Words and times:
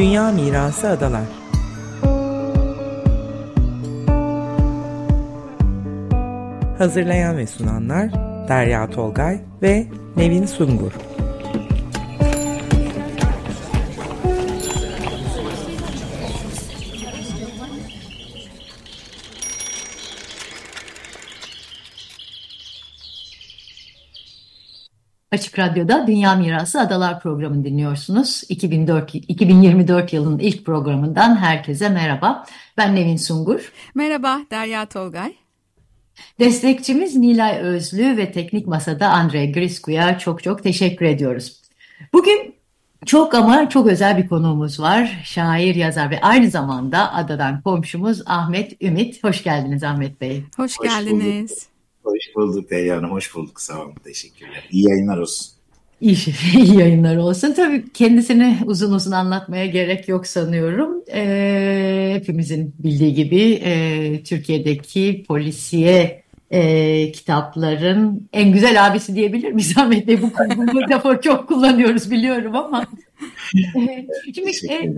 Dünya 0.00 0.32
Mirası 0.32 0.88
Adalar. 0.88 1.22
Hazırlayan 6.78 7.36
ve 7.36 7.46
sunanlar 7.46 8.10
Derya 8.48 8.90
Tolgay 8.90 9.40
ve 9.62 9.86
Nevin 10.16 10.46
Sungur 10.46 10.92
Açık 25.32 25.58
Radyo'da 25.58 26.06
Dünya 26.06 26.34
Mirası 26.34 26.80
Adalar 26.80 27.20
programını 27.20 27.64
dinliyorsunuz. 27.64 28.42
2004, 28.48 29.14
2024 29.14 30.12
yılının 30.12 30.38
ilk 30.38 30.66
programından 30.66 31.36
herkese 31.36 31.88
merhaba. 31.88 32.46
Ben 32.76 32.96
Nevin 32.96 33.16
Sungur. 33.16 33.72
Merhaba 33.94 34.40
Derya 34.50 34.86
Tolgay. 34.86 35.34
Destekçimiz 36.38 37.16
Nilay 37.16 37.58
Özlü 37.58 38.16
ve 38.16 38.32
Teknik 38.32 38.66
Masa'da 38.66 39.08
Andre 39.08 39.46
Grisku'ya 39.46 40.18
çok 40.18 40.42
çok 40.42 40.62
teşekkür 40.62 41.06
ediyoruz. 41.06 41.60
Bugün 42.12 42.54
çok 43.06 43.34
ama 43.34 43.68
çok 43.68 43.86
özel 43.86 44.18
bir 44.18 44.28
konuğumuz 44.28 44.80
var. 44.80 45.22
Şair, 45.24 45.74
yazar 45.74 46.10
ve 46.10 46.20
aynı 46.20 46.50
zamanda 46.50 47.14
adadan 47.14 47.62
komşumuz 47.62 48.22
Ahmet 48.26 48.82
Ümit. 48.82 49.24
Hoş 49.24 49.42
geldiniz 49.42 49.82
Ahmet 49.84 50.20
Bey. 50.20 50.44
Hoş, 50.56 50.78
hoş 50.78 50.88
geldiniz. 50.88 51.50
Bulduk. 51.50 51.79
Hoş 52.02 52.34
bulduk 52.36 52.70
Derya 52.70 52.96
Hanım, 52.96 53.10
hoş 53.10 53.34
bulduk. 53.34 53.60
Sağ 53.60 53.82
olun, 53.82 53.94
teşekkürler. 54.04 54.68
İyi 54.70 54.88
yayınlar 54.88 55.18
olsun. 55.18 55.52
İyi, 56.00 56.16
iyi 56.56 56.78
yayınlar 56.78 57.16
olsun. 57.16 57.52
Tabii 57.52 57.92
kendisini 57.92 58.58
uzun 58.66 58.92
uzun 58.92 59.12
anlatmaya 59.12 59.66
gerek 59.66 60.08
yok 60.08 60.26
sanıyorum. 60.26 61.04
E, 61.12 62.12
hepimizin 62.14 62.74
bildiği 62.78 63.14
gibi 63.14 63.52
e, 63.52 64.22
Türkiye'deki 64.22 65.24
polisiye 65.28 66.22
e, 66.50 67.12
kitapların 67.12 68.28
en 68.32 68.52
güzel 68.52 68.86
abisi 68.86 69.14
diyebilir 69.14 69.52
miyiz 69.52 69.74
Ahmet 69.78 70.06
Bey? 70.06 70.22
Bu, 70.22 70.30
bu 70.56 70.74
metafor 70.74 71.22
çok 71.22 71.48
kullanıyoruz 71.48 72.10
biliyorum 72.10 72.56
ama. 72.56 72.86
Şimdi 74.34 74.50
e, 74.70 74.92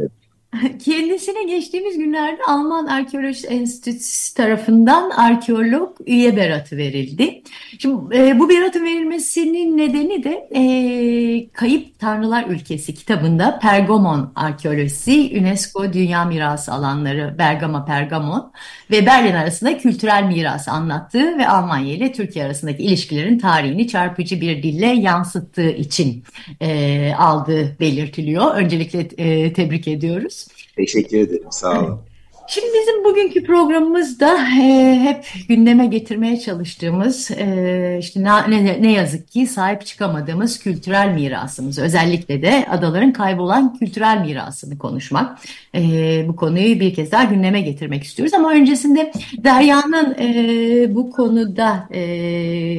Kendisine 0.85 1.45
geçtiğimiz 1.45 1.99
günlerde 1.99 2.43
Alman 2.49 2.87
Arkeoloji 2.87 3.47
Enstitüsü 3.47 4.35
tarafından 4.35 5.11
arkeolog 5.11 5.97
üye 6.07 6.37
beratı 6.37 6.77
verildi. 6.77 7.43
Şimdi 7.79 8.17
e, 8.19 8.39
bu 8.39 8.49
beratın 8.49 8.85
verilmesinin 8.85 9.79
nedeni 9.79 10.25
de 10.25 10.49
e, 10.55 11.49
Kayıp 11.53 11.99
Tanrılar 11.99 12.45
Ülkesi 12.47 12.95
kitabında 12.95 13.59
Pergamon 13.59 14.33
arkeolojisi, 14.37 15.37
UNESCO 15.41 15.93
Dünya 15.93 16.25
Mirası 16.25 16.73
alanları 16.73 17.39
Bergama 17.39 17.85
Pergamon 17.85 18.53
ve 18.91 19.07
Berlin 19.07 19.35
arasında 19.35 19.79
kültürel 19.79 20.25
mirası 20.25 20.71
anlattığı 20.71 21.39
ve 21.39 21.49
Almanya 21.49 21.95
ile 21.95 22.13
Türkiye 22.13 22.45
arasındaki 22.45 22.83
ilişkilerin 22.83 23.39
tarihini 23.39 23.89
çarpıcı 23.89 24.41
bir 24.41 24.63
dille 24.63 24.87
yansıttığı 24.87 25.71
için 25.71 26.25
e, 26.61 27.13
aldığı 27.15 27.81
belirtiliyor. 27.81 28.55
Öncelikle 28.55 29.01
e, 29.01 29.53
tebrik 29.53 29.89
ediyoruz. 29.89 30.42
Teşekkür 30.77 31.19
ederim. 31.19 31.49
Sağ 31.51 31.81
olun. 31.81 32.12
Şimdi 32.55 32.67
bizim 32.81 33.05
bugünkü 33.05 33.45
programımızda 33.45 34.39
e, 34.63 34.99
hep 35.03 35.27
gündeme 35.49 35.87
getirmeye 35.87 36.41
çalıştığımız 36.41 37.31
e, 37.31 37.97
işte 38.01 38.23
ne, 38.23 38.83
ne 38.83 38.93
yazık 38.93 39.29
ki 39.29 39.47
sahip 39.47 39.87
çıkamadığımız 39.87 40.59
kültürel 40.59 41.09
mirasımız 41.15 41.79
özellikle 41.79 42.43
de 42.43 42.67
adaların 42.71 43.13
kaybolan 43.13 43.79
kültürel 43.79 44.21
mirasını 44.21 44.79
konuşmak. 44.79 45.39
E, 45.75 45.81
bu 46.29 46.37
konuyu 46.37 46.81
bir 46.81 46.95
kez 46.95 47.13
daha 47.13 47.25
gündeme 47.25 47.61
getirmek 47.61 48.05
istiyoruz 48.05 48.35
ama 48.35 48.53
öncesinde 48.53 49.13
Derya'nın 49.39 50.15
e, 50.19 50.95
bu 50.95 51.11
konuda 51.11 51.89
e, 51.95 52.03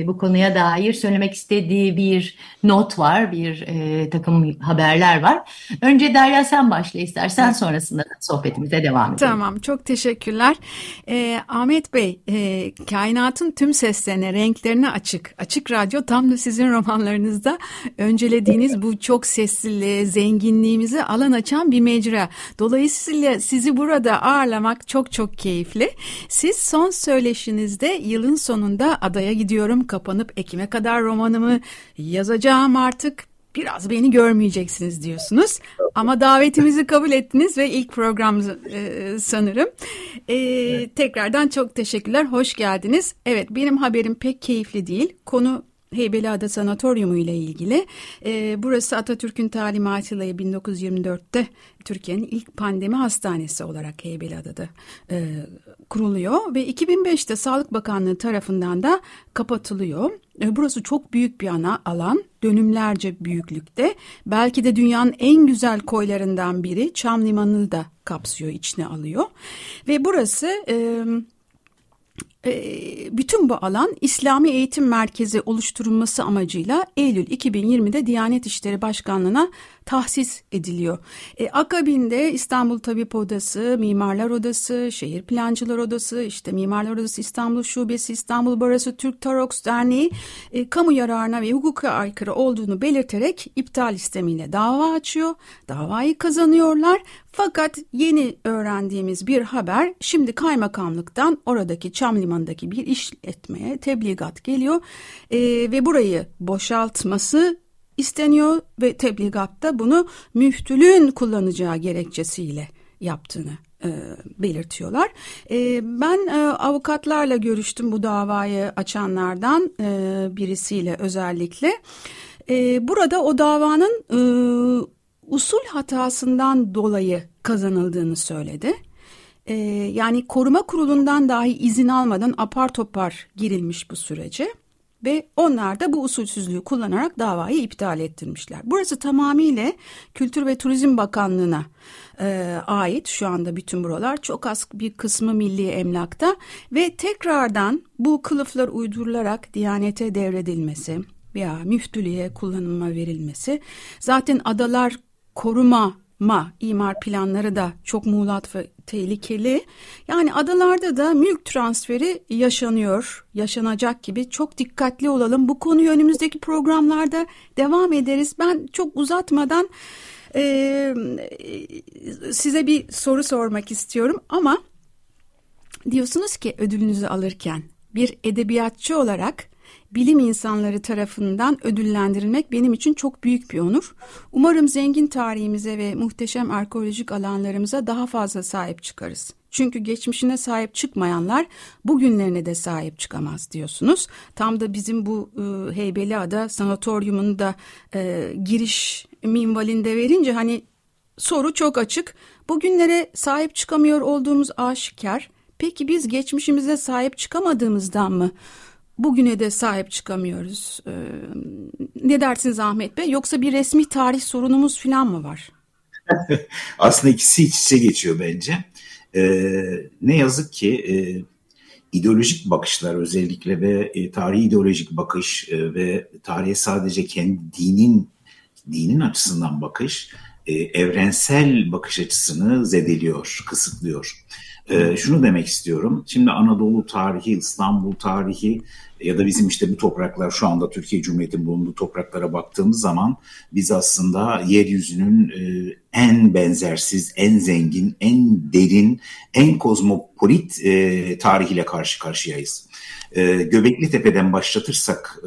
bu 0.07 0.17
konuya 0.17 0.55
dair 0.55 0.93
söylemek 0.93 1.33
istediği 1.33 1.97
bir 1.97 2.37
not 2.63 2.99
var, 2.99 3.31
bir 3.31 3.61
e, 3.67 4.09
takım 4.09 4.59
haberler 4.59 5.21
var. 5.21 5.39
Önce 5.81 6.13
Derya 6.13 6.43
sen 6.43 6.71
başla 6.71 6.99
istersen 6.99 7.51
sonrasında 7.51 8.03
sohbetimize 8.19 8.83
devam 8.83 9.13
edelim. 9.13 9.29
Tamam 9.29 9.59
çok 9.63 9.85
teşekkürler. 9.85 10.55
Ee, 11.07 11.39
Ahmet 11.47 11.93
Bey, 11.93 12.19
e, 12.29 12.71
kainatın 12.89 13.51
tüm 13.51 13.73
seslerine, 13.73 14.33
renklerine 14.33 14.89
açık. 14.89 15.35
Açık 15.37 15.71
Radyo 15.71 16.05
tam 16.05 16.31
da 16.31 16.37
sizin 16.37 16.71
romanlarınızda 16.71 17.57
öncelediğiniz 17.97 18.81
bu 18.81 18.99
çok 18.99 19.25
sesliliğe, 19.25 20.05
zenginliğimize 20.05 21.03
alan 21.03 21.31
açan 21.31 21.71
bir 21.71 21.79
mecra. 21.79 22.29
Dolayısıyla 22.59 23.39
sizi 23.39 23.77
burada 23.77 24.21
ağırlamak 24.21 24.87
çok 24.87 25.11
çok 25.11 25.37
keyifli. 25.37 25.89
Siz 26.29 26.55
son 26.55 26.89
söyleşinizde 26.89 27.87
yılın 28.03 28.35
sonunda 28.35 28.97
adaya 29.01 29.33
gidiyorum, 29.33 29.87
kapanıp 29.87 30.33
Ekim'e 30.37 30.69
kadar 30.69 31.03
romanımı 31.03 31.59
yazacağım 31.97 32.75
artık 32.75 33.32
biraz 33.55 33.89
beni 33.89 34.11
görmeyeceksiniz 34.11 35.03
diyorsunuz. 35.03 35.59
Ama 35.95 36.21
davetimizi 36.21 36.87
kabul 36.87 37.11
ettiniz 37.11 37.57
ve 37.57 37.69
ilk 37.69 37.91
program 37.91 38.41
e, 38.71 39.19
sanırım. 39.19 39.69
E, 40.27 40.35
evet. 40.35 40.95
Tekrardan 40.95 41.47
çok 41.47 41.75
teşekkürler, 41.75 42.25
hoş 42.25 42.53
geldiniz. 42.53 43.15
Evet 43.25 43.47
benim 43.49 43.77
haberim 43.77 44.15
pek 44.15 44.41
keyifli 44.41 44.87
değil. 44.87 45.15
Konu 45.25 45.65
Heybeliada 45.93 46.49
Sanatoryumu 46.49 47.17
ile 47.17 47.35
ilgili. 47.37 47.85
E, 48.25 48.63
burası 48.63 48.97
Atatürk'ün 48.97 49.49
talimatıyla 49.49 50.25
1924'te 50.25 51.47
Türkiye'nin 51.85 52.27
ilk 52.31 52.57
pandemi 52.57 52.95
hastanesi 52.95 53.63
olarak 53.63 54.05
Heybeliada'da 54.05 54.69
e, 55.11 55.45
kuruluyor 55.89 56.55
ve 56.55 56.69
2005'te 56.69 57.35
Sağlık 57.35 57.73
Bakanlığı 57.73 58.17
tarafından 58.17 58.83
da 58.83 59.01
kapatılıyor. 59.33 60.11
E, 60.41 60.55
burası 60.55 60.83
çok 60.83 61.13
büyük 61.13 61.41
bir 61.41 61.47
ana 61.47 61.81
alan, 61.85 62.23
dönümlerce 62.43 63.15
büyüklükte. 63.19 63.95
Belki 64.25 64.63
de 64.63 64.75
dünyanın 64.75 65.15
en 65.19 65.47
güzel 65.47 65.79
koylarından 65.79 66.63
biri 66.63 66.93
Çam 66.93 67.25
Limanı'nı 67.25 67.71
da 67.71 67.85
kapsıyor, 68.05 68.51
içine 68.51 68.85
alıyor. 68.85 69.25
Ve 69.87 70.05
burası... 70.05 70.47
E, 70.69 71.05
bütün 73.11 73.49
bu 73.49 73.57
alan 73.61 73.95
İslami 74.01 74.49
Eğitim 74.49 74.87
Merkezi 74.87 75.41
oluşturulması 75.45 76.23
amacıyla 76.23 76.85
Eylül 76.97 77.25
2020'de 77.25 78.07
Diyanet 78.07 78.45
İşleri 78.45 78.81
Başkanlığı'na 78.81 79.51
tahsis 79.85 80.41
ediliyor. 80.51 80.97
E, 81.37 81.49
akabinde 81.49 82.31
İstanbul 82.31 82.79
Tabip 82.79 83.15
Odası, 83.15 83.75
Mimarlar 83.79 84.29
Odası, 84.29 84.91
Şehir 84.91 85.21
Plancılar 85.21 85.77
Odası, 85.77 86.21
işte 86.23 86.51
Mimarlar 86.51 86.91
Odası 86.91 87.21
İstanbul 87.21 87.63
Şubesi, 87.63 88.13
İstanbul 88.13 88.59
Barası 88.59 88.97
Türk 88.97 89.21
Taroks 89.21 89.65
Derneği 89.65 90.11
e, 90.51 90.69
kamu 90.69 90.91
yararına 90.91 91.41
ve 91.41 91.51
hukuka 91.51 91.89
aykırı 91.89 92.33
olduğunu 92.33 92.81
belirterek 92.81 93.51
iptal 93.55 93.95
istemiyle 93.95 94.53
dava 94.53 94.93
açıyor. 94.93 95.35
Davayı 95.69 96.17
kazanıyorlar. 96.17 97.01
Fakat 97.31 97.77
yeni 97.93 98.35
öğrendiğimiz 98.43 99.27
bir 99.27 99.41
haber 99.41 99.93
şimdi 99.99 100.33
kaymakamlıktan 100.33 101.37
oradaki 101.45 101.91
Çam 101.91 102.21
Limanı'ndaki 102.21 102.71
bir 102.71 102.87
işletmeye 102.87 103.77
tebligat 103.77 104.43
geliyor 104.43 104.81
e, 105.31 105.39
ve 105.71 105.85
burayı 105.85 106.27
boşaltması 106.39 107.62
isteniyor 107.97 108.61
ve 108.81 108.97
tebligatta 108.97 109.79
bunu 109.79 110.07
müftülüğün 110.33 111.11
kullanacağı 111.11 111.77
gerekçesiyle 111.77 112.67
yaptığını 112.99 113.57
e, 113.83 113.89
belirtiyorlar. 114.37 115.09
E, 115.51 115.81
ben 116.01 116.27
e, 116.27 116.47
avukatlarla 116.47 117.35
görüştüm 117.35 117.91
bu 117.91 118.03
davayı 118.03 118.73
açanlardan 118.75 119.71
e, 119.79 120.27
birisiyle 120.31 120.95
özellikle. 120.99 121.71
E, 122.49 122.87
burada 122.87 123.23
o 123.23 123.37
davanın 123.37 124.03
e, 124.11 124.19
usul 125.27 125.65
hatasından 125.69 126.75
dolayı 126.75 127.23
kazanıldığını 127.43 128.15
söyledi. 128.15 128.73
E, 129.45 129.55
yani 129.93 130.27
koruma 130.27 130.61
kurulundan 130.61 131.29
dahi 131.29 131.57
izin 131.57 131.87
almadan 131.87 132.33
apar 132.37 132.73
topar 132.73 133.27
girilmiş 133.35 133.91
bu 133.91 133.95
sürece 133.95 134.53
ve 135.03 135.27
onlar 135.37 135.79
da 135.79 135.93
bu 135.93 136.03
usulsüzlüğü 136.03 136.63
kullanarak 136.63 137.19
davayı 137.19 137.57
iptal 137.57 137.99
ettirmişler. 137.99 138.59
Burası 138.63 138.99
tamamıyla 138.99 139.73
Kültür 140.13 140.45
ve 140.45 140.57
Turizm 140.57 140.97
Bakanlığı'na 140.97 141.65
e, 142.19 142.57
ait 142.67 143.07
şu 143.07 143.27
anda 143.27 143.55
bütün 143.55 143.83
buralar 143.83 144.21
çok 144.21 144.45
az 144.45 144.67
bir 144.73 144.93
kısmı 144.93 145.33
milli 145.33 145.67
emlakta 145.67 146.35
ve 146.71 146.95
tekrardan 146.95 147.83
bu 147.99 148.21
kılıflar 148.21 148.67
uydurularak 148.67 149.53
Diyanete 149.53 150.15
devredilmesi 150.15 150.99
veya 151.35 151.59
müftülüğe 151.63 152.33
kullanıma 152.33 152.89
verilmesi 152.89 153.61
zaten 153.99 154.41
adalar 154.45 154.95
koruma 155.35 155.97
ma 156.19 156.51
imar 156.59 156.99
planları 156.99 157.55
da 157.55 157.71
çok 157.83 158.05
muğlak 158.05 158.55
ve 158.55 158.67
tehlikeli. 158.87 159.65
Yani 160.07 160.33
adalarda 160.33 160.97
da 160.97 161.13
mülk 161.13 161.45
transferi 161.45 162.23
yaşanıyor, 162.29 163.25
yaşanacak 163.33 164.03
gibi. 164.03 164.29
Çok 164.29 164.57
dikkatli 164.57 165.09
olalım. 165.09 165.49
Bu 165.49 165.59
konuyu 165.59 165.91
önümüzdeki 165.91 166.39
programlarda 166.39 167.27
devam 167.57 167.93
ederiz. 167.93 168.35
Ben 168.39 168.67
çok 168.73 168.97
uzatmadan 168.97 169.69
e, 170.35 170.95
size 172.31 172.67
bir 172.67 172.91
soru 172.91 173.23
sormak 173.23 173.71
istiyorum 173.71 174.19
ama 174.29 174.57
diyorsunuz 175.91 176.37
ki 176.37 176.55
ödülünüzü 176.57 177.07
alırken 177.07 177.63
bir 177.95 178.17
edebiyatçı 178.23 178.99
olarak 178.99 179.52
bilim 179.95 180.19
insanları 180.19 180.81
tarafından 180.81 181.65
ödüllendirilmek 181.65 182.51
benim 182.51 182.73
için 182.73 182.93
çok 182.93 183.23
büyük 183.23 183.51
bir 183.51 183.59
onur. 183.59 183.95
Umarım 184.31 184.67
zengin 184.67 185.07
tarihimize 185.07 185.77
ve 185.77 185.95
muhteşem 185.95 186.51
arkeolojik 186.51 187.11
alanlarımıza 187.11 187.87
daha 187.87 188.07
fazla 188.07 188.43
sahip 188.43 188.83
çıkarız. 188.83 189.33
Çünkü 189.51 189.79
geçmişine 189.79 190.37
sahip 190.37 190.75
çıkmayanlar 190.75 191.45
bugünlerine 191.85 192.45
de 192.45 192.55
sahip 192.55 192.99
çıkamaz 192.99 193.51
diyorsunuz. 193.51 194.07
Tam 194.35 194.59
da 194.59 194.73
bizim 194.73 195.05
bu 195.05 195.29
e, 195.37 195.75
Heybeliada 195.75 196.49
sanatoryumun 196.49 197.39
da 197.39 197.55
e, 197.95 198.33
giriş 198.43 199.07
minvalinde 199.23 199.97
verince 199.97 200.33
hani 200.33 200.63
soru 201.17 201.53
çok 201.53 201.77
açık. 201.77 202.15
Bugünlere 202.49 203.09
sahip 203.13 203.55
çıkamıyor 203.55 204.01
olduğumuz 204.01 204.49
aşikar. 204.57 205.29
Peki 205.57 205.87
biz 205.87 206.07
geçmişimize 206.07 206.77
sahip 206.77 207.17
çıkamadığımızdan 207.17 208.11
mı 208.11 208.31
bugüne 209.03 209.39
de 209.39 209.51
sahip 209.51 209.91
çıkamıyoruz. 209.91 210.79
Ee, 210.87 210.91
ne 212.03 212.21
dersiniz 212.21 212.59
Ahmet 212.59 212.97
Bey? 212.97 213.09
Yoksa 213.09 213.41
bir 213.41 213.53
resmi 213.53 213.89
tarih 213.89 214.21
sorunumuz 214.21 214.79
falan 214.79 215.07
mı 215.07 215.23
var? 215.23 215.51
Aslında 216.79 217.13
ikisi 217.13 217.43
iç 217.43 217.59
içe 217.59 217.77
geçiyor 217.77 218.19
bence. 218.19 218.65
Ee, 219.15 219.63
ne 220.01 220.17
yazık 220.17 220.53
ki 220.53 220.75
e, 220.75 220.95
ideolojik 221.91 222.49
bakışlar 222.49 222.95
özellikle 222.95 223.61
ve 223.61 223.91
e, 223.93 224.11
tarihi 224.11 224.43
ideolojik 224.43 224.91
bakış 224.91 225.49
e, 225.49 225.73
ve 225.73 226.07
tarihe 226.23 226.55
sadece 226.55 227.05
kendi 227.05 227.39
dinin 227.59 228.09
dinin 228.71 228.99
açısından 228.99 229.61
bakış 229.61 230.09
e, 230.47 230.53
evrensel 230.53 231.71
bakış 231.71 231.99
açısını 231.99 232.65
zedeliyor, 232.65 233.43
kısıtlıyor. 233.49 234.25
E, 234.69 234.97
şunu 234.97 235.23
demek 235.23 235.47
istiyorum. 235.47 236.05
Şimdi 236.07 236.31
Anadolu 236.31 236.85
tarihi, 236.85 237.31
İstanbul 237.31 237.93
tarihi 237.93 238.61
ya 239.03 239.17
da 239.17 239.25
bizim 239.25 239.47
işte 239.47 239.71
bu 239.71 239.77
topraklar 239.77 240.31
şu 240.31 240.47
anda 240.47 240.69
Türkiye 240.69 241.01
Cumhuriyeti'nin 241.01 241.45
bulunduğu 241.45 241.75
topraklara 241.75 242.33
baktığımız 242.33 242.79
zaman 242.79 243.17
biz 243.53 243.71
aslında 243.71 244.43
yeryüzünün 244.47 245.29
e, 245.29 245.73
en 245.93 246.33
benzersiz, 246.33 247.13
en 247.15 247.39
zengin, 247.39 247.95
en 247.99 248.53
derin, 248.53 249.01
en 249.33 249.57
kozmopolit 249.57 250.65
e, 250.65 251.17
tarihiyle 251.17 251.65
karşı 251.65 251.99
karşıyayız. 251.99 252.69
E, 253.11 253.43
Göbekli 253.43 253.91
Tepe'den 253.91 254.33
başlatırsak 254.33 255.19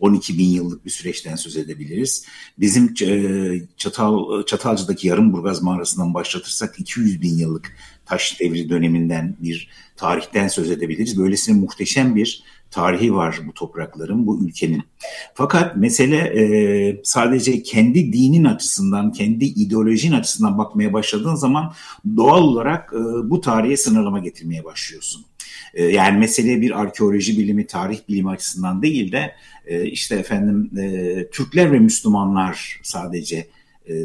12 0.00 0.38
bin 0.38 0.48
yıllık 0.48 0.84
bir 0.84 0.90
süreçten 0.90 1.36
söz 1.36 1.56
edebiliriz. 1.56 2.24
Bizim 2.58 2.94
e, 3.02 3.60
Çatal 3.76 4.42
Çatalca'daki 4.46 5.08
Yarımburgaz 5.08 5.62
mağarasından 5.62 6.14
başlatırsak 6.14 6.80
200 6.80 7.22
bin 7.22 7.38
yıllık 7.38 7.76
taş 8.06 8.40
devri 8.40 8.70
döneminden 8.70 9.36
bir 9.40 9.68
tarihten 9.96 10.48
söz 10.48 10.70
edebiliriz. 10.70 11.18
Böylesine 11.18 11.60
muhteşem 11.60 12.16
bir 12.16 12.42
tarihi 12.70 13.14
var 13.14 13.40
bu 13.46 13.54
toprakların, 13.54 14.26
bu 14.26 14.44
ülkenin. 14.44 14.82
Fakat 15.34 15.76
mesele 15.76 16.16
e, 16.16 17.00
sadece 17.04 17.62
kendi 17.62 18.12
dinin 18.12 18.44
açısından, 18.44 19.12
kendi 19.12 19.44
ideolojin 19.44 20.12
açısından 20.12 20.58
bakmaya 20.58 20.92
başladığın 20.92 21.34
zaman 21.34 21.72
doğal 22.16 22.42
olarak 22.42 22.92
e, 22.92 23.30
bu 23.30 23.40
tarihe 23.40 23.76
sınırlama 23.76 24.18
getirmeye 24.18 24.64
başlıyorsun. 24.64 25.24
E, 25.74 25.84
yani 25.84 26.18
mesele 26.18 26.60
bir 26.60 26.80
arkeoloji 26.80 27.38
bilimi, 27.38 27.66
tarih 27.66 27.98
bilimi 28.08 28.30
açısından 28.30 28.82
değil 28.82 29.12
de 29.12 29.34
e, 29.66 29.84
işte 29.84 30.14
efendim 30.14 30.70
e, 30.78 31.30
Türkler 31.30 31.72
ve 31.72 31.78
Müslümanlar 31.78 32.80
sadece 32.82 33.46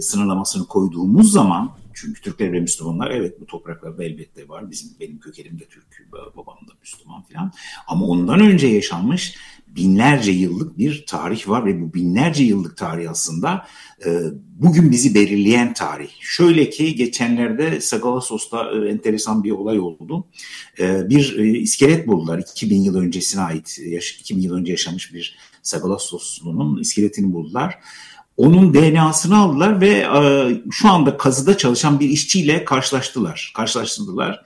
sınırlamasını 0.02 0.68
koyduğumuz 0.68 1.32
zaman 1.32 1.72
çünkü 2.04 2.22
Türkler 2.22 2.54
ve 2.54 2.60
Müslümanlar 2.60 3.12
evet 3.12 3.42
bu 3.42 3.46
topraklarda 3.46 4.04
elbette 4.04 4.48
var. 4.48 4.72
Bizim 4.72 4.90
benim 5.00 5.20
kökenim 5.20 5.60
de 5.60 5.66
Türk, 5.66 6.12
babam 6.12 6.58
da 6.68 6.72
Müslüman 6.82 7.24
falan. 7.24 7.52
Ama 7.88 8.06
ondan 8.06 8.40
önce 8.40 8.68
yaşanmış 8.68 9.36
binlerce 9.68 10.32
yıllık 10.32 10.78
bir 10.78 11.06
tarih 11.08 11.48
var 11.50 11.66
ve 11.66 11.82
bu 11.82 11.94
binlerce 11.94 12.44
yıllık 12.44 12.78
tarih 12.78 13.12
aslında 13.12 13.68
e, 14.06 14.20
bugün 14.60 14.92
bizi 14.92 15.16
belirleyen 15.16 15.74
tarih. 15.74 16.10
Şöyle 16.20 16.70
ki 16.70 16.96
geçenlerde 16.96 17.82
Sagalassos'ta 17.82 18.72
e, 18.72 18.90
enteresan 18.90 19.44
bir 19.44 19.52
olay 19.52 19.80
oldu. 19.80 20.28
E, 20.80 21.10
bir 21.10 21.38
e, 21.40 21.60
iskelet 21.60 22.08
buldular 22.08 22.40
2000 22.40 22.82
yıl 22.82 22.96
öncesine 22.96 23.42
ait, 23.42 23.80
yaş, 23.86 24.12
2000 24.12 24.42
yıl 24.42 24.54
önce 24.54 24.72
yaşamış 24.72 25.14
bir 25.14 25.38
Sagalassoslu'nun 25.62 26.82
iskeletini 26.82 27.34
buldular. 27.34 27.80
Onun 28.38 28.74
DNA'sını 28.74 29.38
aldılar 29.38 29.82
ve 29.82 29.90
e, 29.90 30.22
şu 30.72 30.90
anda 30.90 31.18
kazıda 31.18 31.58
çalışan 31.58 32.00
bir 32.00 32.10
işçiyle 32.10 32.66
karşılaştılar, 32.66 33.54
karşılaştırdılar. 33.56 34.46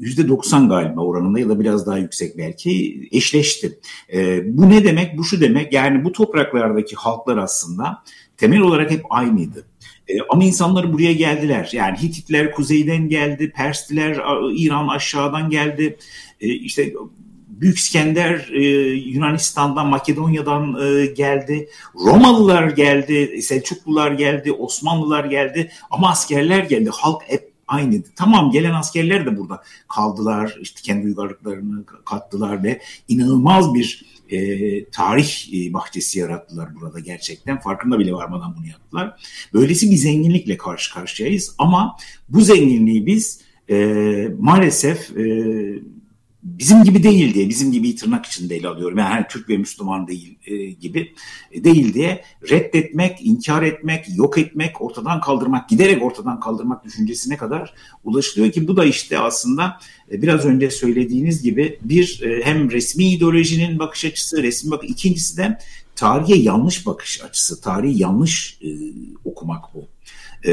%90 0.00 0.68
galiba 0.68 1.00
oranında 1.00 1.40
ya 1.40 1.48
da 1.48 1.60
biraz 1.60 1.86
daha 1.86 1.98
yüksek 1.98 2.38
belki 2.38 3.00
eşleşti. 3.12 3.78
E, 4.12 4.42
bu 4.56 4.70
ne 4.70 4.84
demek? 4.84 5.18
Bu 5.18 5.24
şu 5.24 5.40
demek 5.40 5.72
yani 5.72 6.04
bu 6.04 6.12
topraklardaki 6.12 6.96
halklar 6.96 7.36
aslında 7.36 8.02
temel 8.36 8.60
olarak 8.60 8.90
hep 8.90 9.02
aynıydı. 9.10 9.66
E, 10.08 10.14
ama 10.28 10.44
insanlar 10.44 10.92
buraya 10.92 11.12
geldiler. 11.12 11.70
Yani 11.72 11.98
Hititler 12.02 12.52
kuzeyden 12.52 13.08
geldi, 13.08 13.52
Persliler 13.56 14.20
İran 14.54 14.88
aşağıdan 14.88 15.50
geldi. 15.50 15.96
E, 16.40 16.48
işte 16.48 16.92
Büyük 17.60 17.78
İskender 17.78 18.48
e, 18.52 18.64
Yunanistan'dan, 18.94 19.86
Makedonya'dan 19.86 20.76
e, 20.80 21.06
geldi. 21.06 21.68
Romalılar 21.94 22.70
geldi, 22.70 23.42
Selçuklular 23.42 24.12
geldi, 24.12 24.52
Osmanlılar 24.52 25.24
geldi 25.24 25.70
ama 25.90 26.10
askerler 26.10 26.64
geldi. 26.64 26.90
Halk 26.92 27.22
hep 27.26 27.52
aynıydı. 27.68 28.08
Tamam 28.16 28.50
gelen 28.50 28.74
askerler 28.74 29.26
de 29.26 29.36
burada 29.36 29.62
kaldılar, 29.88 30.56
işte 30.60 30.80
kendi 30.82 31.06
uygarlıklarını 31.06 31.84
kattılar 32.04 32.64
ve 32.64 32.80
inanılmaz 33.08 33.74
bir 33.74 34.04
e, 34.30 34.38
tarih 34.84 35.54
e, 35.54 35.72
bahçesi 35.72 36.18
yarattılar 36.18 36.74
burada 36.80 37.00
gerçekten. 37.00 37.60
Farkında 37.60 37.98
bile 37.98 38.12
varmadan 38.12 38.54
bunu 38.58 38.66
yaptılar. 38.66 39.20
Böylesi 39.54 39.90
bir 39.90 39.96
zenginlikle 39.96 40.56
karşı 40.56 40.94
karşıyayız 40.94 41.54
ama 41.58 41.96
bu 42.28 42.40
zenginliği 42.40 43.06
biz 43.06 43.40
e, 43.70 43.76
maalesef 44.38 45.16
e, 45.16 45.24
bizim 46.46 46.84
gibi 46.84 47.02
değil 47.02 47.34
diye, 47.34 47.48
bizim 47.48 47.72
gibi 47.72 47.96
tırnak 47.96 48.26
içinde 48.26 48.56
ele 48.56 48.68
alıyorum. 48.68 48.98
Yani 48.98 49.26
Türk 49.30 49.48
ve 49.48 49.56
Müslüman 49.56 50.06
değil 50.06 50.38
e, 50.46 50.56
gibi 50.66 51.12
e, 51.52 51.64
değil 51.64 51.94
diye 51.94 52.24
reddetmek, 52.50 53.18
inkar 53.20 53.62
etmek, 53.62 54.04
yok 54.16 54.38
etmek, 54.38 54.82
ortadan 54.82 55.20
kaldırmak, 55.20 55.68
giderek 55.68 56.02
ortadan 56.02 56.40
kaldırmak 56.40 56.84
düşüncesine 56.84 57.36
kadar 57.36 57.74
ulaşılıyor 58.04 58.52
ki 58.52 58.68
bu 58.68 58.76
da 58.76 58.84
işte 58.84 59.18
aslında 59.18 59.78
e, 60.12 60.22
biraz 60.22 60.44
önce 60.44 60.70
söylediğiniz 60.70 61.42
gibi 61.42 61.78
bir 61.82 62.22
e, 62.22 62.44
hem 62.44 62.70
resmi 62.70 63.04
ideolojinin 63.04 63.78
bakış 63.78 64.04
açısı, 64.04 64.42
resmi 64.42 64.70
bakış, 64.70 64.90
ikincisi 64.90 65.36
de 65.36 65.58
tarihe 65.96 66.36
yanlış 66.36 66.86
bakış 66.86 67.22
açısı, 67.22 67.60
tarihi 67.60 68.02
yanlış 68.02 68.58
e, 68.62 68.68
okumak 69.24 69.74
bu. 69.74 69.88
Ee, 70.44 70.52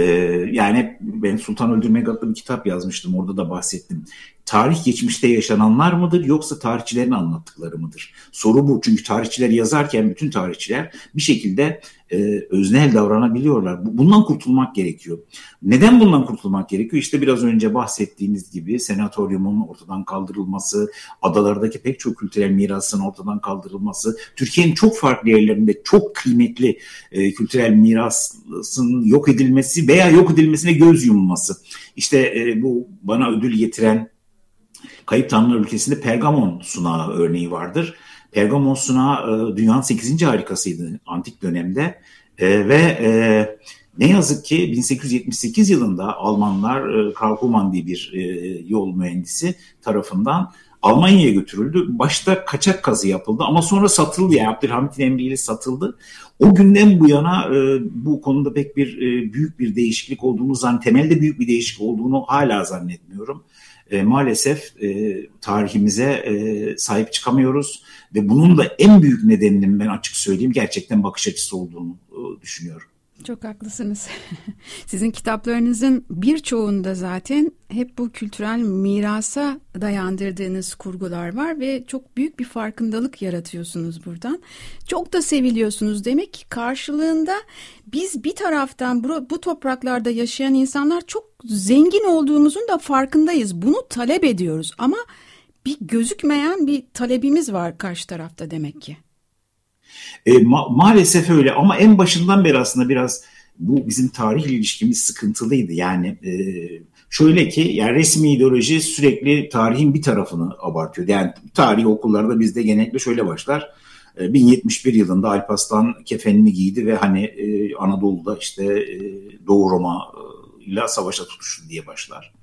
yani 0.51 0.97
ben 1.01 1.37
Sultan 1.37 1.71
Öldürmek 1.71 2.09
adlı 2.09 2.29
bir 2.29 2.35
kitap 2.35 2.67
yazmıştım. 2.67 3.15
Orada 3.15 3.37
da 3.37 3.49
bahsettim 3.49 4.05
tarih 4.45 4.83
geçmişte 4.83 5.27
yaşananlar 5.27 5.93
mıdır 5.93 6.25
yoksa 6.25 6.59
tarihçilerin 6.59 7.11
anlattıkları 7.11 7.77
mıdır? 7.77 8.13
Soru 8.31 8.67
bu. 8.67 8.81
Çünkü 8.83 9.03
tarihçiler 9.03 9.49
yazarken 9.49 10.09
bütün 10.09 10.29
tarihçiler 10.29 10.91
bir 11.15 11.21
şekilde 11.21 11.81
e, 12.11 12.47
öznel 12.49 12.93
davranabiliyorlar. 12.93 13.97
Bundan 13.97 14.23
kurtulmak 14.23 14.75
gerekiyor. 14.75 15.19
Neden 15.63 15.99
bundan 15.99 16.25
kurtulmak 16.25 16.69
gerekiyor? 16.69 17.01
İşte 17.01 17.21
biraz 17.21 17.43
önce 17.43 17.73
bahsettiğiniz 17.73 18.51
gibi 18.51 18.79
senatoryumun 18.79 19.67
ortadan 19.67 20.03
kaldırılması, 20.03 20.91
adalardaki 21.21 21.81
pek 21.81 21.99
çok 21.99 22.17
kültürel 22.17 22.51
mirasın 22.51 22.99
ortadan 22.99 23.41
kaldırılması, 23.41 24.17
Türkiye'nin 24.35 24.73
çok 24.73 24.97
farklı 24.97 25.29
yerlerinde 25.29 25.81
çok 25.83 26.15
kıymetli 26.15 26.77
e, 27.11 27.33
kültürel 27.33 27.71
mirasın 27.71 29.05
yok 29.05 29.29
edilmesi 29.29 29.87
veya 29.87 30.09
yok 30.09 30.31
edilmesine 30.31 30.73
göz 30.73 31.05
yumulması. 31.05 31.57
İşte 31.95 32.19
e, 32.19 32.61
bu 32.61 32.87
bana 33.03 33.29
ödül 33.29 33.57
getiren 33.57 34.12
Kayıp 35.05 35.29
Tanrılar 35.29 35.59
ülkesinde 35.59 36.01
Pergamon 36.01 36.61
sunağı 36.63 37.11
örneği 37.11 37.51
vardır. 37.51 37.93
Pergamon 38.31 38.73
sunağı 38.73 39.51
e, 39.51 39.57
dünyanın 39.57 39.81
8. 39.81 40.21
harikasıydı 40.21 40.99
antik 41.05 41.41
dönemde 41.41 42.01
e, 42.37 42.67
ve 42.67 42.77
e, 42.77 43.09
ne 43.97 44.09
yazık 44.09 44.45
ki 44.45 44.57
1878 44.57 45.69
yılında 45.69 46.17
Almanlar 46.17 47.09
e, 47.09 47.13
Karl 47.13 47.35
Humann 47.35 47.73
diye 47.73 47.87
bir 47.87 48.11
e, 48.13 48.21
yol 48.67 48.95
mühendisi 48.95 49.55
tarafından 49.81 50.51
Almanya'ya 50.81 51.31
götürüldü. 51.31 51.85
Başta 51.89 52.45
kaçak 52.45 52.83
kazı 52.83 53.07
yapıldı 53.07 53.43
ama 53.47 53.61
sonra 53.61 53.89
satıldı 53.89 54.35
yani 54.35 54.49
Abdülhamit'in 54.49 55.03
emriyle 55.03 55.37
satıldı. 55.37 55.97
O 56.39 56.55
günden 56.55 56.99
bu 56.99 57.09
yana 57.09 57.55
e, 57.55 57.79
bu 58.05 58.21
konuda 58.21 58.53
pek 58.53 58.77
bir 58.77 58.97
e, 58.97 59.33
büyük 59.33 59.59
bir 59.59 59.75
değişiklik 59.75 60.23
olduğunu 60.23 60.55
zan 60.55 60.79
temelde 60.79 61.21
büyük 61.21 61.39
bir 61.39 61.47
değişiklik 61.47 61.87
olduğunu 61.87 62.23
hala 62.27 62.63
zannetmiyorum. 62.63 63.43
E, 63.91 64.03
maalesef 64.03 64.83
e, 64.83 65.19
tarihimize 65.41 66.11
e, 66.11 66.77
sahip 66.77 67.13
çıkamıyoruz 67.13 67.83
ve 68.15 68.29
bunun 68.29 68.57
da 68.57 68.63
en 68.79 69.01
büyük 69.01 69.23
nedeninin 69.23 69.79
ben 69.79 69.87
açık 69.87 70.15
söyleyeyim 70.15 70.51
gerçekten 70.51 71.03
bakış 71.03 71.27
açısı 71.27 71.57
olduğunu 71.57 71.97
e, 72.11 72.41
düşünüyorum. 72.41 72.87
Çok 73.23 73.43
haklısınız. 73.43 74.07
Sizin 74.85 75.11
kitaplarınızın 75.11 76.05
birçoğunda 76.09 76.95
zaten 76.95 77.51
hep 77.67 77.97
bu 77.97 78.11
kültürel 78.11 78.59
mirasa 78.59 79.59
dayandırdığınız 79.81 80.75
kurgular 80.75 81.35
var 81.35 81.59
ve 81.59 81.83
çok 81.87 82.17
büyük 82.17 82.39
bir 82.39 82.45
farkındalık 82.45 83.21
yaratıyorsunuz 83.21 84.05
buradan. 84.05 84.41
Çok 84.87 85.13
da 85.13 85.21
seviliyorsunuz 85.21 86.05
demek 86.05 86.33
ki 86.33 86.49
karşılığında 86.49 87.35
biz 87.87 88.23
bir 88.23 88.35
taraftan 88.35 89.03
bu, 89.03 89.29
bu 89.29 89.41
topraklarda 89.41 90.09
yaşayan 90.09 90.53
insanlar 90.53 91.01
çok 91.07 91.23
zengin 91.45 92.05
olduğumuzun 92.07 92.67
da 92.67 92.77
farkındayız. 92.77 93.61
Bunu 93.61 93.87
talep 93.89 94.23
ediyoruz 94.23 94.71
ama 94.77 94.97
bir 95.65 95.77
gözükmeyen 95.81 96.67
bir 96.67 96.83
talebimiz 96.93 97.53
var 97.53 97.77
karşı 97.77 98.07
tarafta 98.07 98.51
demek 98.51 98.81
ki. 98.81 98.97
E, 100.25 100.37
ma 100.37 100.69
maalesef 100.69 101.29
öyle 101.29 101.51
ama 101.51 101.77
en 101.77 101.97
başından 101.97 102.45
beri 102.45 102.57
aslında 102.57 102.89
biraz 102.89 103.23
bu 103.59 103.87
bizim 103.87 104.07
tarih 104.07 104.45
ilişkimiz 104.45 105.01
sıkıntılıydı. 105.01 105.73
Yani 105.73 106.07
e, 106.07 106.33
şöyle 107.09 107.49
ki 107.49 107.61
yani 107.73 107.93
resmi 107.93 108.33
ideoloji 108.33 108.81
sürekli 108.81 109.49
tarihin 109.49 109.93
bir 109.93 110.01
tarafını 110.01 110.55
abartıyor. 110.59 111.07
Yani 111.07 111.31
tarih 111.53 111.87
okullarda 111.87 112.39
bizde 112.39 112.63
genellikle 112.63 112.99
şöyle 112.99 113.27
başlar. 113.27 113.69
1071 114.19 114.93
yılında 114.93 115.29
Alparslan 115.29 115.95
kefenini 116.05 116.53
giydi 116.53 116.85
ve 116.85 116.95
hani 116.95 117.23
e, 117.23 117.75
Anadolu'da 117.75 118.37
işte 118.37 118.63
e, 118.63 118.99
Doğu 119.47 119.71
Roma 119.71 120.11
ile 120.65 120.87
savaşa 120.87 121.25
tutuştu 121.25 121.69
diye 121.69 121.87
başlar. 121.87 122.33